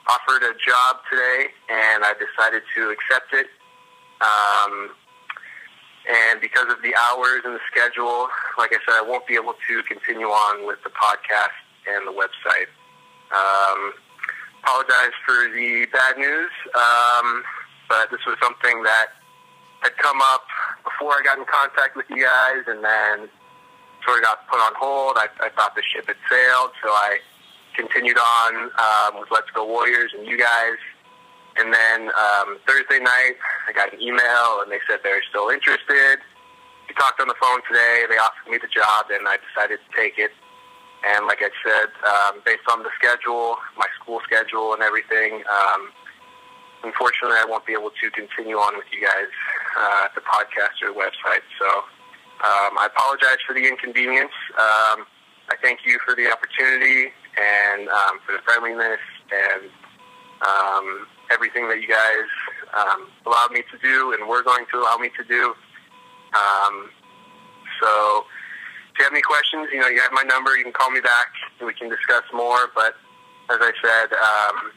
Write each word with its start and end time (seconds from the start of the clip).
offered 0.08 0.44
a 0.44 0.56
job 0.56 1.04
today, 1.12 1.52
and 1.68 2.04
I 2.04 2.14
decided 2.16 2.64
to 2.76 2.96
accept 2.96 3.34
it. 3.34 3.48
Um, 4.24 4.96
and 6.08 6.40
because 6.40 6.72
of 6.72 6.82
the 6.82 6.96
hours 6.96 7.44
and 7.44 7.56
the 7.56 7.64
schedule, 7.68 8.28
like 8.58 8.72
I 8.72 8.80
said, 8.88 8.96
I 9.00 9.04
won't 9.04 9.28
be 9.28 9.36
able 9.36 9.56
to 9.68 9.84
continue 9.84 10.28
on 10.28 10.66
with 10.66 10.80
the 10.84 10.92
podcast 10.92 11.60
and 11.88 12.08
the 12.08 12.16
website. 12.16 12.72
Um, 13.36 13.94
apologize 14.64 15.16
for 15.28 15.52
the 15.52 15.88
bad 15.92 16.18
news, 16.18 16.52
um, 16.76 17.44
but 17.90 18.12
this 18.12 18.24
was 18.26 18.38
something 18.42 18.84
that 18.84 19.08
had 19.82 19.96
come 19.98 20.22
up 20.24 20.48
before 20.84 21.20
I 21.20 21.22
got 21.24 21.38
in 21.38 21.44
contact 21.52 21.96
with 21.96 22.06
you 22.10 22.24
guys, 22.24 22.64
and 22.68 22.84
then 22.84 23.28
sort 24.06 24.20
of 24.20 24.24
got 24.24 24.48
put 24.48 24.60
on 24.60 24.74
hold. 24.76 25.18
I, 25.18 25.28
I 25.40 25.50
thought 25.50 25.76
the 25.76 25.84
ship 25.84 26.08
had 26.08 26.20
sailed, 26.30 26.72
so 26.84 26.90
I 26.90 27.20
continued 27.76 28.18
on 28.18 28.70
um, 28.78 29.20
with 29.20 29.30
Let's 29.32 29.50
Go 29.54 29.66
Warriors 29.66 30.12
and 30.18 30.28
you 30.28 30.38
guys. 30.38 30.78
And 31.58 31.74
then 31.74 32.10
um, 32.10 32.58
Thursday 32.66 33.00
night, 33.00 33.38
I 33.68 33.74
got 33.74 33.94
an 33.94 34.02
email, 34.02 34.62
and 34.62 34.72
they 34.72 34.82
said 34.90 35.00
they're 35.04 35.22
still 35.30 35.50
interested. 35.50 36.18
We 36.90 36.96
talked 36.96 37.22
on 37.22 37.28
the 37.28 37.38
phone 37.40 37.62
today. 37.70 38.06
They 38.10 38.18
offered 38.18 38.50
me 38.50 38.58
the 38.58 38.72
job, 38.74 39.14
and 39.14 39.28
I 39.28 39.38
decided 39.38 39.78
to 39.78 39.90
take 39.96 40.18
it. 40.18 40.32
And 41.06 41.28
like 41.28 41.44
I 41.44 41.52
said, 41.62 41.90
um, 42.08 42.42
based 42.46 42.66
on 42.72 42.82
the 42.82 42.90
schedule, 42.98 43.58
my 43.78 43.86
school 44.02 44.22
schedule, 44.24 44.74
and 44.74 44.82
everything, 44.82 45.44
um, 45.46 45.92
unfortunately, 46.84 47.38
I 47.38 47.46
won't 47.46 47.66
be 47.66 47.74
able 47.74 47.92
to 47.92 48.06
continue 48.12 48.58
on 48.58 48.78
with 48.78 48.88
you 48.92 49.06
guys 49.06 49.30
uh, 49.78 50.06
at 50.10 50.16
the 50.16 50.22
podcast 50.22 50.82
or 50.82 50.96
website. 50.96 51.46
So 51.60 51.86
um, 52.44 52.76
I 52.78 52.88
apologize 52.92 53.40
for 53.48 53.54
the 53.54 53.66
inconvenience. 53.66 54.36
Um, 54.60 55.08
I 55.48 55.56
thank 55.62 55.80
you 55.86 56.00
for 56.06 56.16
the 56.16 56.32
opportunity 56.32 57.12
and 57.40 57.88
um, 57.88 58.20
for 58.26 58.34
the 58.34 58.44
friendliness 58.44 59.00
and 59.32 59.72
um, 60.44 61.08
everything 61.32 61.68
that 61.70 61.82
you 61.82 61.88
guys 61.88 62.28
um, 62.76 63.08
allowed 63.26 63.52
me 63.52 63.64
to 63.72 63.78
do 63.80 64.14
and 64.14 64.28
were 64.28 64.44
going 64.44 64.66
to 64.72 64.78
allow 64.80 64.98
me 64.98 65.10
to 65.16 65.24
do. 65.24 65.56
Um, 66.36 66.90
so 67.82 68.26
if 68.92 69.00
you 69.00 69.04
have 69.06 69.14
any 69.14 69.22
questions, 69.22 69.70
you 69.72 69.80
know, 69.80 69.88
you 69.88 70.02
have 70.02 70.12
my 70.12 70.24
number. 70.24 70.58
You 70.58 70.64
can 70.64 70.74
call 70.74 70.92
me 70.92 71.00
back 71.00 71.32
and 71.60 71.68
we 71.68 71.74
can 71.74 71.90
discuss 71.90 72.24
more. 72.34 72.70
But 72.76 72.96
as 73.50 73.60
I 73.60 73.72
said, 73.82 74.14
um, 74.14 74.72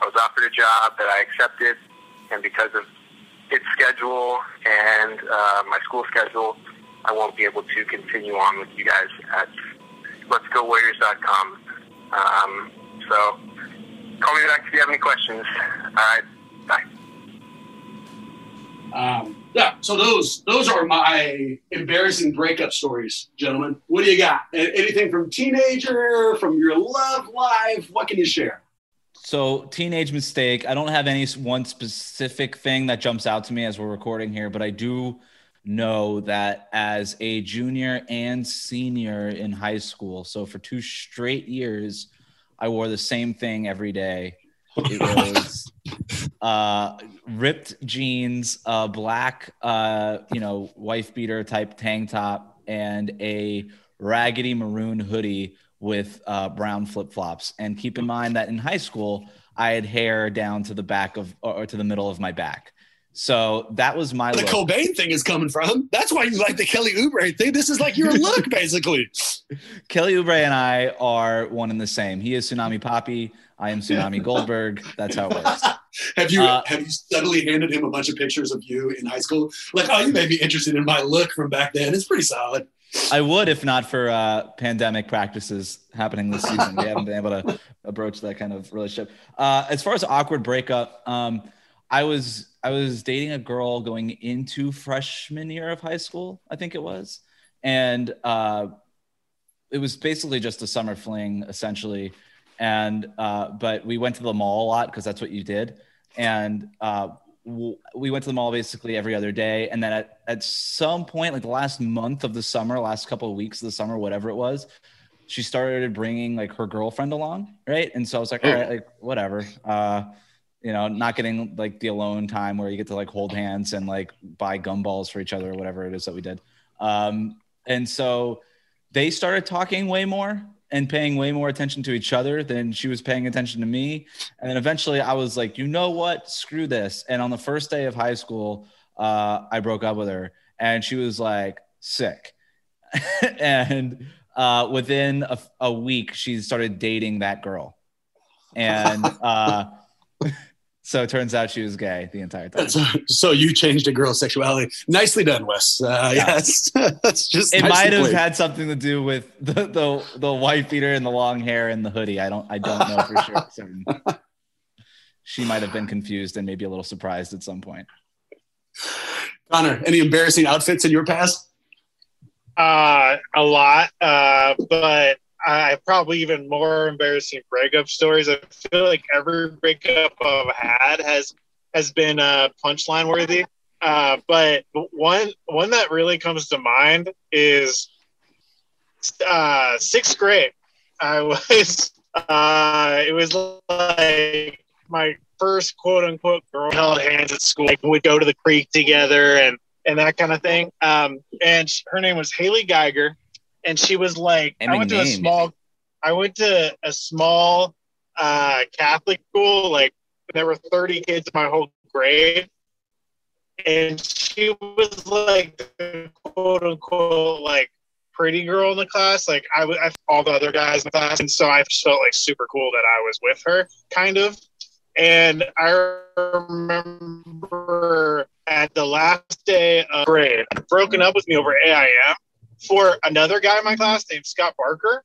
I 0.00 0.06
was 0.06 0.14
offered 0.20 0.44
a 0.44 0.50
job 0.50 0.98
that 0.98 1.08
I 1.08 1.24
accepted, 1.24 1.76
and 2.30 2.42
because 2.42 2.70
of 2.74 2.84
its 3.50 3.64
schedule 3.72 4.38
and 4.66 5.20
uh, 5.20 5.62
my 5.68 5.78
school 5.84 6.04
schedule, 6.10 6.56
I 7.06 7.12
won't 7.12 7.36
be 7.36 7.44
able 7.44 7.62
to 7.62 7.84
continue 7.84 8.34
on 8.34 8.58
with 8.58 8.68
you 8.76 8.84
guys 8.84 9.08
at 9.36 9.48
letsgowarriors.com. 10.28 11.58
Um, 12.12 12.70
so 13.08 13.16
call 14.20 14.34
me 14.34 14.46
back 14.46 14.64
if 14.66 14.72
you 14.72 14.80
have 14.80 14.88
any 14.88 14.98
questions. 14.98 15.44
All 15.86 15.92
right, 15.94 16.22
bye. 16.66 16.82
Um, 18.92 19.36
yeah, 19.54 19.74
so 19.80 19.96
those 19.96 20.42
those 20.44 20.68
are 20.68 20.84
my 20.84 21.58
embarrassing 21.70 22.32
breakup 22.32 22.72
stories, 22.72 23.28
gentlemen. 23.36 23.76
What 23.86 24.04
do 24.04 24.10
you 24.10 24.18
got? 24.18 24.42
Anything 24.52 25.10
from 25.10 25.30
teenager, 25.30 26.34
from 26.36 26.58
your 26.58 26.78
love 26.78 27.28
life? 27.28 27.88
What 27.90 28.08
can 28.08 28.18
you 28.18 28.26
share? 28.26 28.62
So, 29.14 29.64
teenage 29.64 30.12
mistake. 30.12 30.68
I 30.68 30.74
don't 30.74 30.88
have 30.88 31.06
any 31.06 31.26
one 31.26 31.64
specific 31.64 32.56
thing 32.56 32.86
that 32.86 33.00
jumps 33.00 33.26
out 33.26 33.44
to 33.44 33.52
me 33.52 33.64
as 33.64 33.78
we're 33.78 33.88
recording 33.88 34.32
here, 34.32 34.50
but 34.50 34.62
I 34.62 34.70
do 34.70 35.18
know 35.66 36.20
that 36.20 36.68
as 36.72 37.16
a 37.20 37.40
junior 37.42 38.02
and 38.08 38.46
senior 38.46 39.28
in 39.28 39.52
high 39.52 39.78
school, 39.78 40.24
so 40.24 40.46
for 40.46 40.58
two 40.58 40.80
straight 40.80 41.48
years, 41.48 42.08
I 42.58 42.68
wore 42.68 42.88
the 42.88 42.98
same 42.98 43.34
thing 43.34 43.68
every 43.68 43.92
day. 43.92 44.36
It 44.76 45.00
was 45.00 45.70
uh, 46.40 46.96
ripped 47.26 47.84
jeans, 47.84 48.58
a 48.64 48.88
black, 48.88 49.54
uh, 49.62 50.18
you 50.32 50.40
know, 50.40 50.70
wife 50.76 51.12
beater 51.14 51.44
type 51.44 51.76
tank 51.76 52.10
top, 52.10 52.60
and 52.66 53.12
a 53.20 53.66
raggedy 53.98 54.54
maroon 54.54 54.98
hoodie 54.98 55.56
with 55.80 56.20
uh, 56.26 56.48
brown 56.48 56.86
flip 56.86 57.12
flops. 57.12 57.52
And 57.58 57.76
keep 57.76 57.98
in 57.98 58.06
mind 58.06 58.36
that 58.36 58.48
in 58.48 58.58
high 58.58 58.76
school, 58.76 59.28
I 59.56 59.72
had 59.72 59.84
hair 59.86 60.30
down 60.30 60.62
to 60.64 60.74
the 60.74 60.82
back 60.82 61.16
of 61.16 61.34
or 61.42 61.66
to 61.66 61.76
the 61.76 61.84
middle 61.84 62.08
of 62.08 62.20
my 62.20 62.32
back. 62.32 62.72
So 63.16 63.68
that 63.70 63.96
was 63.96 64.12
my 64.12 64.32
the 64.32 64.42
look. 64.42 64.46
Cobain 64.46 64.94
thing 64.94 65.10
is 65.10 65.22
coming 65.22 65.48
from. 65.48 65.88
That's 65.90 66.12
why 66.12 66.24
you 66.24 66.38
like 66.38 66.58
the 66.58 66.66
Kelly 66.66 66.92
Oubre 66.92 67.34
thing. 67.38 67.52
This 67.52 67.70
is 67.70 67.80
like 67.80 67.96
your 67.96 68.12
look, 68.12 68.50
basically. 68.50 69.10
Kelly 69.88 70.12
Oubre 70.12 70.44
and 70.44 70.52
I 70.52 70.88
are 71.00 71.46
one 71.46 71.70
and 71.70 71.80
the 71.80 71.86
same. 71.86 72.20
He 72.20 72.34
is 72.34 72.50
Tsunami 72.50 72.78
Papi. 72.78 73.32
I 73.58 73.70
am 73.70 73.80
Tsunami 73.80 74.22
Goldberg. 74.22 74.84
That's 74.98 75.16
how 75.16 75.30
it 75.30 75.34
works. 75.34 75.62
have 76.16 76.30
you 76.30 76.42
uh, 76.42 76.62
have 76.66 76.82
you 76.82 76.90
suddenly 76.90 77.42
handed 77.46 77.72
him 77.72 77.84
a 77.84 77.90
bunch 77.90 78.10
of 78.10 78.16
pictures 78.16 78.52
of 78.52 78.62
you 78.62 78.90
in 78.90 79.06
high 79.06 79.20
school? 79.20 79.50
Like, 79.72 79.86
oh, 79.90 80.02
you 80.02 80.12
may 80.12 80.26
be 80.26 80.36
interested 80.36 80.74
in 80.74 80.84
my 80.84 81.00
look 81.00 81.32
from 81.32 81.48
back 81.48 81.72
then. 81.72 81.94
It's 81.94 82.04
pretty 82.04 82.24
solid. 82.24 82.68
I 83.10 83.22
would 83.22 83.48
if 83.48 83.64
not 83.64 83.86
for 83.86 84.10
uh, 84.10 84.48
pandemic 84.58 85.08
practices 85.08 85.78
happening 85.94 86.30
this 86.30 86.42
season. 86.42 86.76
We 86.76 86.84
haven't 86.84 87.06
been 87.06 87.16
able 87.16 87.30
to 87.30 87.58
approach 87.82 88.20
that 88.20 88.36
kind 88.36 88.52
of 88.52 88.70
relationship. 88.74 89.10
Uh, 89.38 89.66
as 89.70 89.82
far 89.82 89.94
as 89.94 90.04
awkward 90.04 90.42
breakup, 90.42 91.02
um, 91.08 91.42
I 91.90 92.04
was 92.04 92.48
I 92.62 92.70
was 92.70 93.02
dating 93.02 93.32
a 93.32 93.38
girl 93.38 93.80
going 93.80 94.10
into 94.10 94.72
freshman 94.72 95.50
year 95.50 95.70
of 95.70 95.80
high 95.80 95.98
school, 95.98 96.42
I 96.50 96.56
think 96.56 96.74
it 96.74 96.82
was, 96.82 97.20
and 97.62 98.12
uh, 98.24 98.68
it 99.70 99.78
was 99.78 99.96
basically 99.96 100.40
just 100.40 100.62
a 100.62 100.66
summer 100.66 100.96
fling, 100.96 101.44
essentially. 101.48 102.12
And 102.58 103.12
uh, 103.18 103.50
but 103.50 103.84
we 103.84 103.98
went 103.98 104.16
to 104.16 104.22
the 104.22 104.34
mall 104.34 104.66
a 104.66 104.68
lot 104.68 104.86
because 104.86 105.04
that's 105.04 105.20
what 105.20 105.30
you 105.30 105.44
did, 105.44 105.78
and 106.16 106.68
uh, 106.80 107.08
we 107.46 108.10
went 108.10 108.24
to 108.24 108.30
the 108.30 108.34
mall 108.34 108.50
basically 108.50 108.96
every 108.96 109.14
other 109.14 109.30
day. 109.30 109.68
And 109.68 109.82
then 109.82 109.92
at, 109.92 110.18
at 110.26 110.42
some 110.42 111.04
point 111.04 111.32
like 111.32 111.42
the 111.42 111.48
last 111.48 111.80
month 111.80 112.24
of 112.24 112.34
the 112.34 112.42
summer 112.42 112.78
last 112.80 113.08
couple 113.08 113.30
of 113.30 113.36
weeks 113.36 113.62
of 113.62 113.66
the 113.66 113.72
summer 113.72 113.96
whatever 113.96 114.28
it 114.30 114.34
was 114.34 114.66
she 115.28 115.42
started 115.42 115.92
bringing 115.94 116.34
like 116.34 116.52
her 116.54 116.66
girlfriend 116.66 117.12
along 117.12 117.54
right? 117.68 117.90
And 117.94 118.06
so 118.08 118.18
i 118.18 118.20
was 118.20 118.32
like 118.32 118.44
all 118.44 118.52
right 118.52 118.68
like 118.68 118.88
whatever. 118.98 119.46
Uh 119.64 120.04
you 120.62 120.72
know 120.72 120.88
not 120.88 121.16
getting 121.16 121.54
like 121.56 121.78
the 121.80 121.88
alone 121.88 122.26
time 122.26 122.58
where 122.58 122.70
you 122.70 122.76
get 122.76 122.86
to 122.86 122.94
like 122.94 123.08
hold 123.08 123.32
hands 123.32 123.72
and 123.72 123.86
like 123.86 124.12
buy 124.38 124.58
gumballs 124.58 125.10
for 125.10 125.20
each 125.20 125.32
other 125.32 125.50
or 125.50 125.54
whatever 125.54 125.86
it 125.86 125.94
is 125.94 126.04
that 126.04 126.14
we 126.14 126.20
did 126.20 126.40
um 126.80 127.36
and 127.66 127.88
so 127.88 128.40
they 128.92 129.10
started 129.10 129.44
talking 129.44 129.88
way 129.88 130.04
more 130.04 130.46
and 130.70 130.88
paying 130.88 131.16
way 131.16 131.32
more 131.32 131.48
attention 131.48 131.82
to 131.84 131.92
each 131.92 132.12
other 132.12 132.42
than 132.42 132.72
she 132.72 132.88
was 132.88 133.00
paying 133.00 133.26
attention 133.26 133.60
to 133.60 133.66
me. 133.66 134.06
And 134.40 134.50
then 134.50 134.56
eventually 134.56 135.00
I 135.00 135.12
was 135.12 135.36
like, 135.36 135.58
you 135.58 135.66
know 135.66 135.90
what? 135.90 136.28
Screw 136.28 136.66
this. 136.66 137.04
And 137.08 137.22
on 137.22 137.30
the 137.30 137.38
first 137.38 137.70
day 137.70 137.84
of 137.84 137.94
high 137.94 138.14
school, 138.14 138.66
uh, 138.96 139.42
I 139.50 139.60
broke 139.60 139.84
up 139.84 139.96
with 139.96 140.08
her 140.08 140.32
and 140.58 140.82
she 140.82 140.96
was 140.96 141.20
like 141.20 141.58
sick. 141.80 142.32
and 143.38 144.06
uh, 144.34 144.68
within 144.70 145.22
a, 145.22 145.38
a, 145.60 145.72
week, 145.72 146.14
she 146.14 146.40
started 146.40 146.78
dating 146.78 147.20
that 147.20 147.42
girl. 147.42 147.76
And 148.54 149.04
uh, 149.22 149.66
So 150.86 151.02
it 151.02 151.10
turns 151.10 151.34
out 151.34 151.50
she 151.50 151.62
was 151.62 151.76
gay 151.76 152.08
the 152.12 152.20
entire 152.20 152.48
time. 152.48 152.68
So, 152.68 152.84
so 153.08 153.30
you 153.32 153.52
changed 153.52 153.88
a 153.88 153.92
girl's 153.92 154.20
sexuality. 154.20 154.72
Nicely 154.86 155.24
done, 155.24 155.44
Wes. 155.44 155.80
Uh, 155.82 156.12
yeah, 156.14 156.26
that's, 156.26 156.70
that's 157.02 157.26
just. 157.26 157.52
It 157.52 157.62
might 157.62 157.92
have 157.92 158.02
played. 158.02 158.14
had 158.14 158.36
something 158.36 158.68
to 158.68 158.76
do 158.76 159.02
with 159.02 159.28
the, 159.40 159.66
the 159.66 160.04
the 160.16 160.32
white 160.32 160.70
beater 160.70 160.92
and 160.92 161.04
the 161.04 161.10
long 161.10 161.40
hair 161.40 161.70
and 161.70 161.84
the 161.84 161.90
hoodie. 161.90 162.20
I 162.20 162.28
don't 162.28 162.46
I 162.48 162.58
don't 162.58 162.78
know 162.88 163.02
for 163.02 163.20
sure. 163.22 163.46
certain. 163.50 163.84
She 165.24 165.44
might 165.44 165.62
have 165.62 165.72
been 165.72 165.88
confused 165.88 166.36
and 166.36 166.46
maybe 166.46 166.64
a 166.64 166.68
little 166.68 166.84
surprised 166.84 167.34
at 167.34 167.42
some 167.42 167.60
point. 167.60 167.88
Connor, 169.50 169.82
any 169.84 169.98
embarrassing 169.98 170.46
outfits 170.46 170.84
in 170.84 170.92
your 170.92 171.04
past? 171.04 171.50
Uh, 172.56 173.16
a 173.34 173.42
lot, 173.42 173.90
uh, 174.00 174.54
but 174.70 175.18
I 175.46 175.78
probably 175.86 176.18
even 176.20 176.48
more 176.48 176.88
embarrassing 176.88 177.42
breakup 177.48 177.88
stories. 177.88 178.28
I 178.28 178.38
feel 178.50 178.84
like 178.84 179.04
every 179.14 179.50
breakup 179.50 180.12
I've 180.20 180.54
had 180.54 181.00
has 181.00 181.34
has 181.72 181.92
been 181.92 182.18
uh, 182.18 182.48
punchline 182.64 183.08
worthy. 183.08 183.44
Uh, 183.80 184.16
but 184.26 184.64
one 184.92 185.30
one 185.46 185.70
that 185.70 185.90
really 185.90 186.18
comes 186.18 186.48
to 186.48 186.58
mind 186.58 187.10
is 187.30 187.88
uh, 189.26 189.78
sixth 189.78 190.18
grade. 190.18 190.52
I 191.00 191.20
was 191.22 191.92
uh, 192.14 193.02
it 193.06 193.12
was 193.12 193.34
like 193.68 194.64
my 194.88 195.16
first 195.38 195.76
quote 195.76 196.04
unquote 196.04 196.42
girl 196.52 196.72
held 196.72 197.00
hands 197.00 197.32
at 197.32 197.42
school. 197.42 197.66
Like, 197.66 197.82
we'd 197.82 198.02
go 198.02 198.18
to 198.18 198.24
the 198.24 198.34
creek 198.34 198.70
together 198.70 199.36
and 199.36 199.58
and 199.86 199.98
that 199.98 200.16
kind 200.16 200.32
of 200.32 200.42
thing. 200.42 200.72
Um, 200.82 201.20
and 201.44 201.70
sh- 201.70 201.82
her 201.86 202.00
name 202.00 202.16
was 202.16 202.32
Haley 202.32 202.64
Geiger, 202.64 203.16
and 203.66 203.78
she 203.78 203.96
was 203.96 204.16
like, 204.16 204.56
I 204.60 204.76
went 204.76 204.90
to 204.90 205.00
a 205.00 205.06
small, 205.06 205.52
I 206.02 206.12
went 206.12 206.36
to 206.36 206.74
a 206.82 206.92
small 206.92 207.74
uh, 208.16 208.60
Catholic 208.78 209.20
school. 209.28 209.70
Like 209.70 209.92
there 210.32 210.46
were 210.46 210.54
30 210.54 211.00
kids 211.02 211.26
in 211.26 211.32
my 211.34 211.48
whole 211.48 211.72
grade, 211.92 212.48
and 213.66 214.00
she 214.00 214.56
was 214.60 215.06
like 215.06 215.60
quote 216.22 216.62
unquote 216.62 217.42
like 217.42 217.70
pretty 218.12 218.44
girl 218.44 218.70
in 218.72 218.78
the 218.78 218.86
class. 218.86 219.28
Like 219.28 219.44
I 219.54 219.64
was, 219.64 219.76
all 220.08 220.22
the 220.22 220.30
other 220.30 220.52
guys 220.52 220.84
in 220.84 220.88
the 220.92 220.92
class, 220.92 221.18
and 221.20 221.30
so 221.30 221.48
I 221.48 221.64
just 221.64 221.82
felt 221.82 222.00
like 222.00 222.14
super 222.14 222.46
cool 222.50 222.70
that 222.72 222.84
I 222.84 223.00
was 223.00 223.18
with 223.22 223.42
her, 223.46 223.68
kind 223.90 224.16
of. 224.16 224.38
And 224.96 225.44
I 225.58 225.98
remember 226.16 227.26
at 228.46 228.72
the 228.74 228.86
last 228.86 229.44
day 229.44 229.84
of 229.92 230.06
grade, 230.06 230.46
broken 230.70 231.02
up 231.02 231.14
with 231.14 231.28
me 231.28 231.36
over 231.36 231.54
AIM 231.54 232.14
for 232.60 232.96
another 233.02 233.40
guy 233.40 233.58
in 233.58 233.64
my 233.64 233.76
class 233.76 234.04
named 234.10 234.26
Scott 234.26 234.54
Barker. 234.58 235.04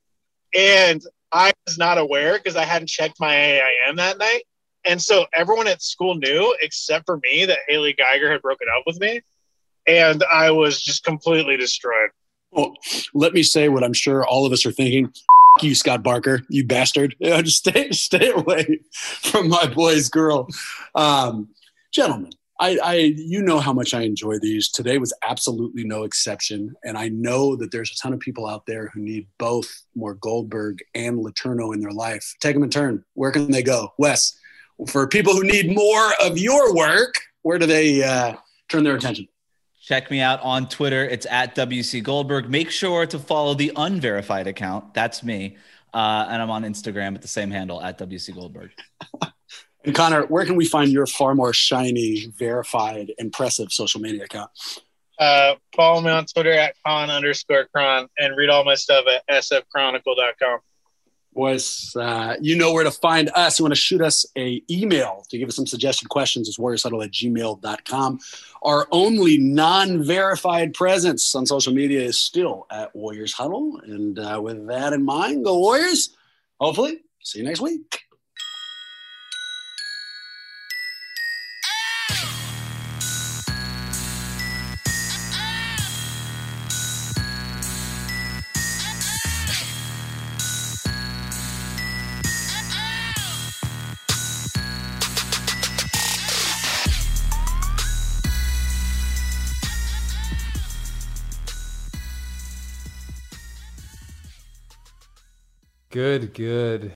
And 0.55 1.01
I 1.31 1.53
was 1.65 1.77
not 1.77 1.97
aware 1.97 2.37
because 2.37 2.55
I 2.55 2.65
hadn't 2.65 2.87
checked 2.87 3.19
my 3.19 3.35
AIM 3.35 3.95
that 3.97 4.17
night. 4.17 4.43
And 4.83 5.01
so 5.01 5.25
everyone 5.33 5.67
at 5.67 5.81
school 5.81 6.15
knew, 6.15 6.55
except 6.61 7.05
for 7.05 7.19
me, 7.23 7.45
that 7.45 7.59
Haley 7.67 7.93
Geiger 7.93 8.31
had 8.31 8.41
broken 8.41 8.67
up 8.75 8.83
with 8.85 8.99
me. 8.99 9.21
And 9.87 10.23
I 10.31 10.51
was 10.51 10.81
just 10.81 11.03
completely 11.03 11.57
destroyed. 11.57 12.09
Well, 12.51 12.73
let 13.13 13.33
me 13.33 13.43
say 13.43 13.69
what 13.69 13.83
I'm 13.83 13.93
sure 13.93 14.25
all 14.25 14.45
of 14.45 14.51
us 14.51 14.65
are 14.65 14.71
thinking. 14.71 15.13
You, 15.61 15.75
Scott 15.75 16.03
Barker, 16.03 16.41
you 16.49 16.65
bastard. 16.65 17.15
Just 17.21 17.57
stay, 17.69 17.91
stay 17.91 18.31
away 18.31 18.79
from 18.93 19.49
my 19.49 19.67
boy's 19.67 20.09
girl. 20.09 20.47
Um, 20.95 21.49
gentlemen, 21.91 22.31
I, 22.61 22.77
I, 22.83 22.93
you 23.17 23.41
know 23.41 23.59
how 23.59 23.73
much 23.73 23.95
I 23.95 24.01
enjoy 24.01 24.37
these. 24.37 24.69
Today 24.69 24.99
was 24.99 25.11
absolutely 25.27 25.83
no 25.83 26.03
exception. 26.03 26.75
And 26.83 26.95
I 26.95 27.09
know 27.09 27.55
that 27.55 27.71
there's 27.71 27.91
a 27.91 27.95
ton 27.95 28.13
of 28.13 28.19
people 28.19 28.45
out 28.45 28.67
there 28.67 28.91
who 28.93 29.01
need 29.01 29.27
both 29.39 29.67
more 29.95 30.13
Goldberg 30.13 30.77
and 30.93 31.17
Letourneau 31.25 31.73
in 31.73 31.81
their 31.81 31.91
life. 31.91 32.35
Take 32.39 32.53
them 32.53 32.61
in 32.61 32.69
turn. 32.69 33.03
Where 33.15 33.31
can 33.31 33.49
they 33.49 33.63
go? 33.63 33.93
Wes, 33.97 34.37
for 34.87 35.07
people 35.07 35.33
who 35.33 35.43
need 35.43 35.75
more 35.75 36.11
of 36.23 36.37
your 36.37 36.75
work, 36.75 37.15
where 37.41 37.57
do 37.57 37.65
they 37.65 38.03
uh, 38.03 38.35
turn 38.69 38.83
their 38.83 38.95
attention? 38.95 39.27
Check 39.81 40.11
me 40.11 40.21
out 40.21 40.39
on 40.43 40.69
Twitter. 40.69 41.03
It's 41.03 41.25
at 41.25 41.55
WC 41.55 42.03
Goldberg. 42.03 42.47
Make 42.47 42.69
sure 42.69 43.07
to 43.07 43.17
follow 43.17 43.55
the 43.55 43.71
unverified 43.75 44.45
account. 44.45 44.93
That's 44.93 45.23
me. 45.23 45.57
Uh, 45.95 46.27
and 46.29 46.39
I'm 46.39 46.51
on 46.51 46.61
Instagram 46.61 47.15
at 47.15 47.23
the 47.23 47.27
same 47.27 47.49
handle 47.49 47.81
at 47.81 47.97
WC 47.97 48.35
Goldberg. 48.35 48.69
And 49.83 49.95
Connor, 49.95 50.25
where 50.27 50.45
can 50.45 50.55
we 50.55 50.65
find 50.65 50.91
your 50.91 51.07
far 51.07 51.33
more 51.33 51.53
shiny, 51.53 52.27
verified, 52.37 53.13
impressive 53.17 53.71
social 53.71 53.99
media 53.99 54.25
account? 54.25 54.51
Uh, 55.17 55.55
follow 55.75 56.01
me 56.01 56.09
on 56.09 56.25
Twitter 56.25 56.51
at 56.51 56.73
con 56.85 57.09
underscore 57.09 57.67
Chron 57.73 58.07
and 58.17 58.35
read 58.35 58.49
all 58.49 58.63
my 58.63 58.75
stuff 58.75 59.05
at 59.07 59.43
sfchronicle.com. 59.43 60.59
was 61.33 61.95
uh, 61.99 62.35
you 62.41 62.55
know 62.55 62.73
where 62.73 62.83
to 62.83 62.91
find 62.91 63.29
us. 63.35 63.59
You 63.59 63.65
want 63.65 63.75
to 63.75 63.79
shoot 63.79 64.01
us 64.01 64.25
a 64.35 64.63
email 64.69 65.23
to 65.29 65.37
give 65.37 65.47
us 65.47 65.55
some 65.55 65.67
suggested 65.67 66.09
questions. 66.09 66.47
It's 66.47 66.57
warriorshuddle 66.57 67.03
at 67.03 67.11
gmail.com. 67.11 68.19
Our 68.63 68.87
only 68.91 69.37
non-verified 69.37 70.73
presence 70.73 71.33
on 71.35 71.45
social 71.45 71.73
media 71.73 72.01
is 72.01 72.19
still 72.19 72.65
at 72.71 72.95
Warriors 72.95 73.33
Huddle. 73.33 73.79
And 73.83 74.17
uh, 74.17 74.39
with 74.43 74.67
that 74.67 74.93
in 74.93 75.05
mind, 75.05 75.45
go 75.45 75.59
Warriors. 75.59 76.15
Hopefully, 76.59 76.99
see 77.21 77.39
you 77.39 77.45
next 77.45 77.61
week. 77.61 78.10
Good, 105.91 106.33
good. 106.33 106.95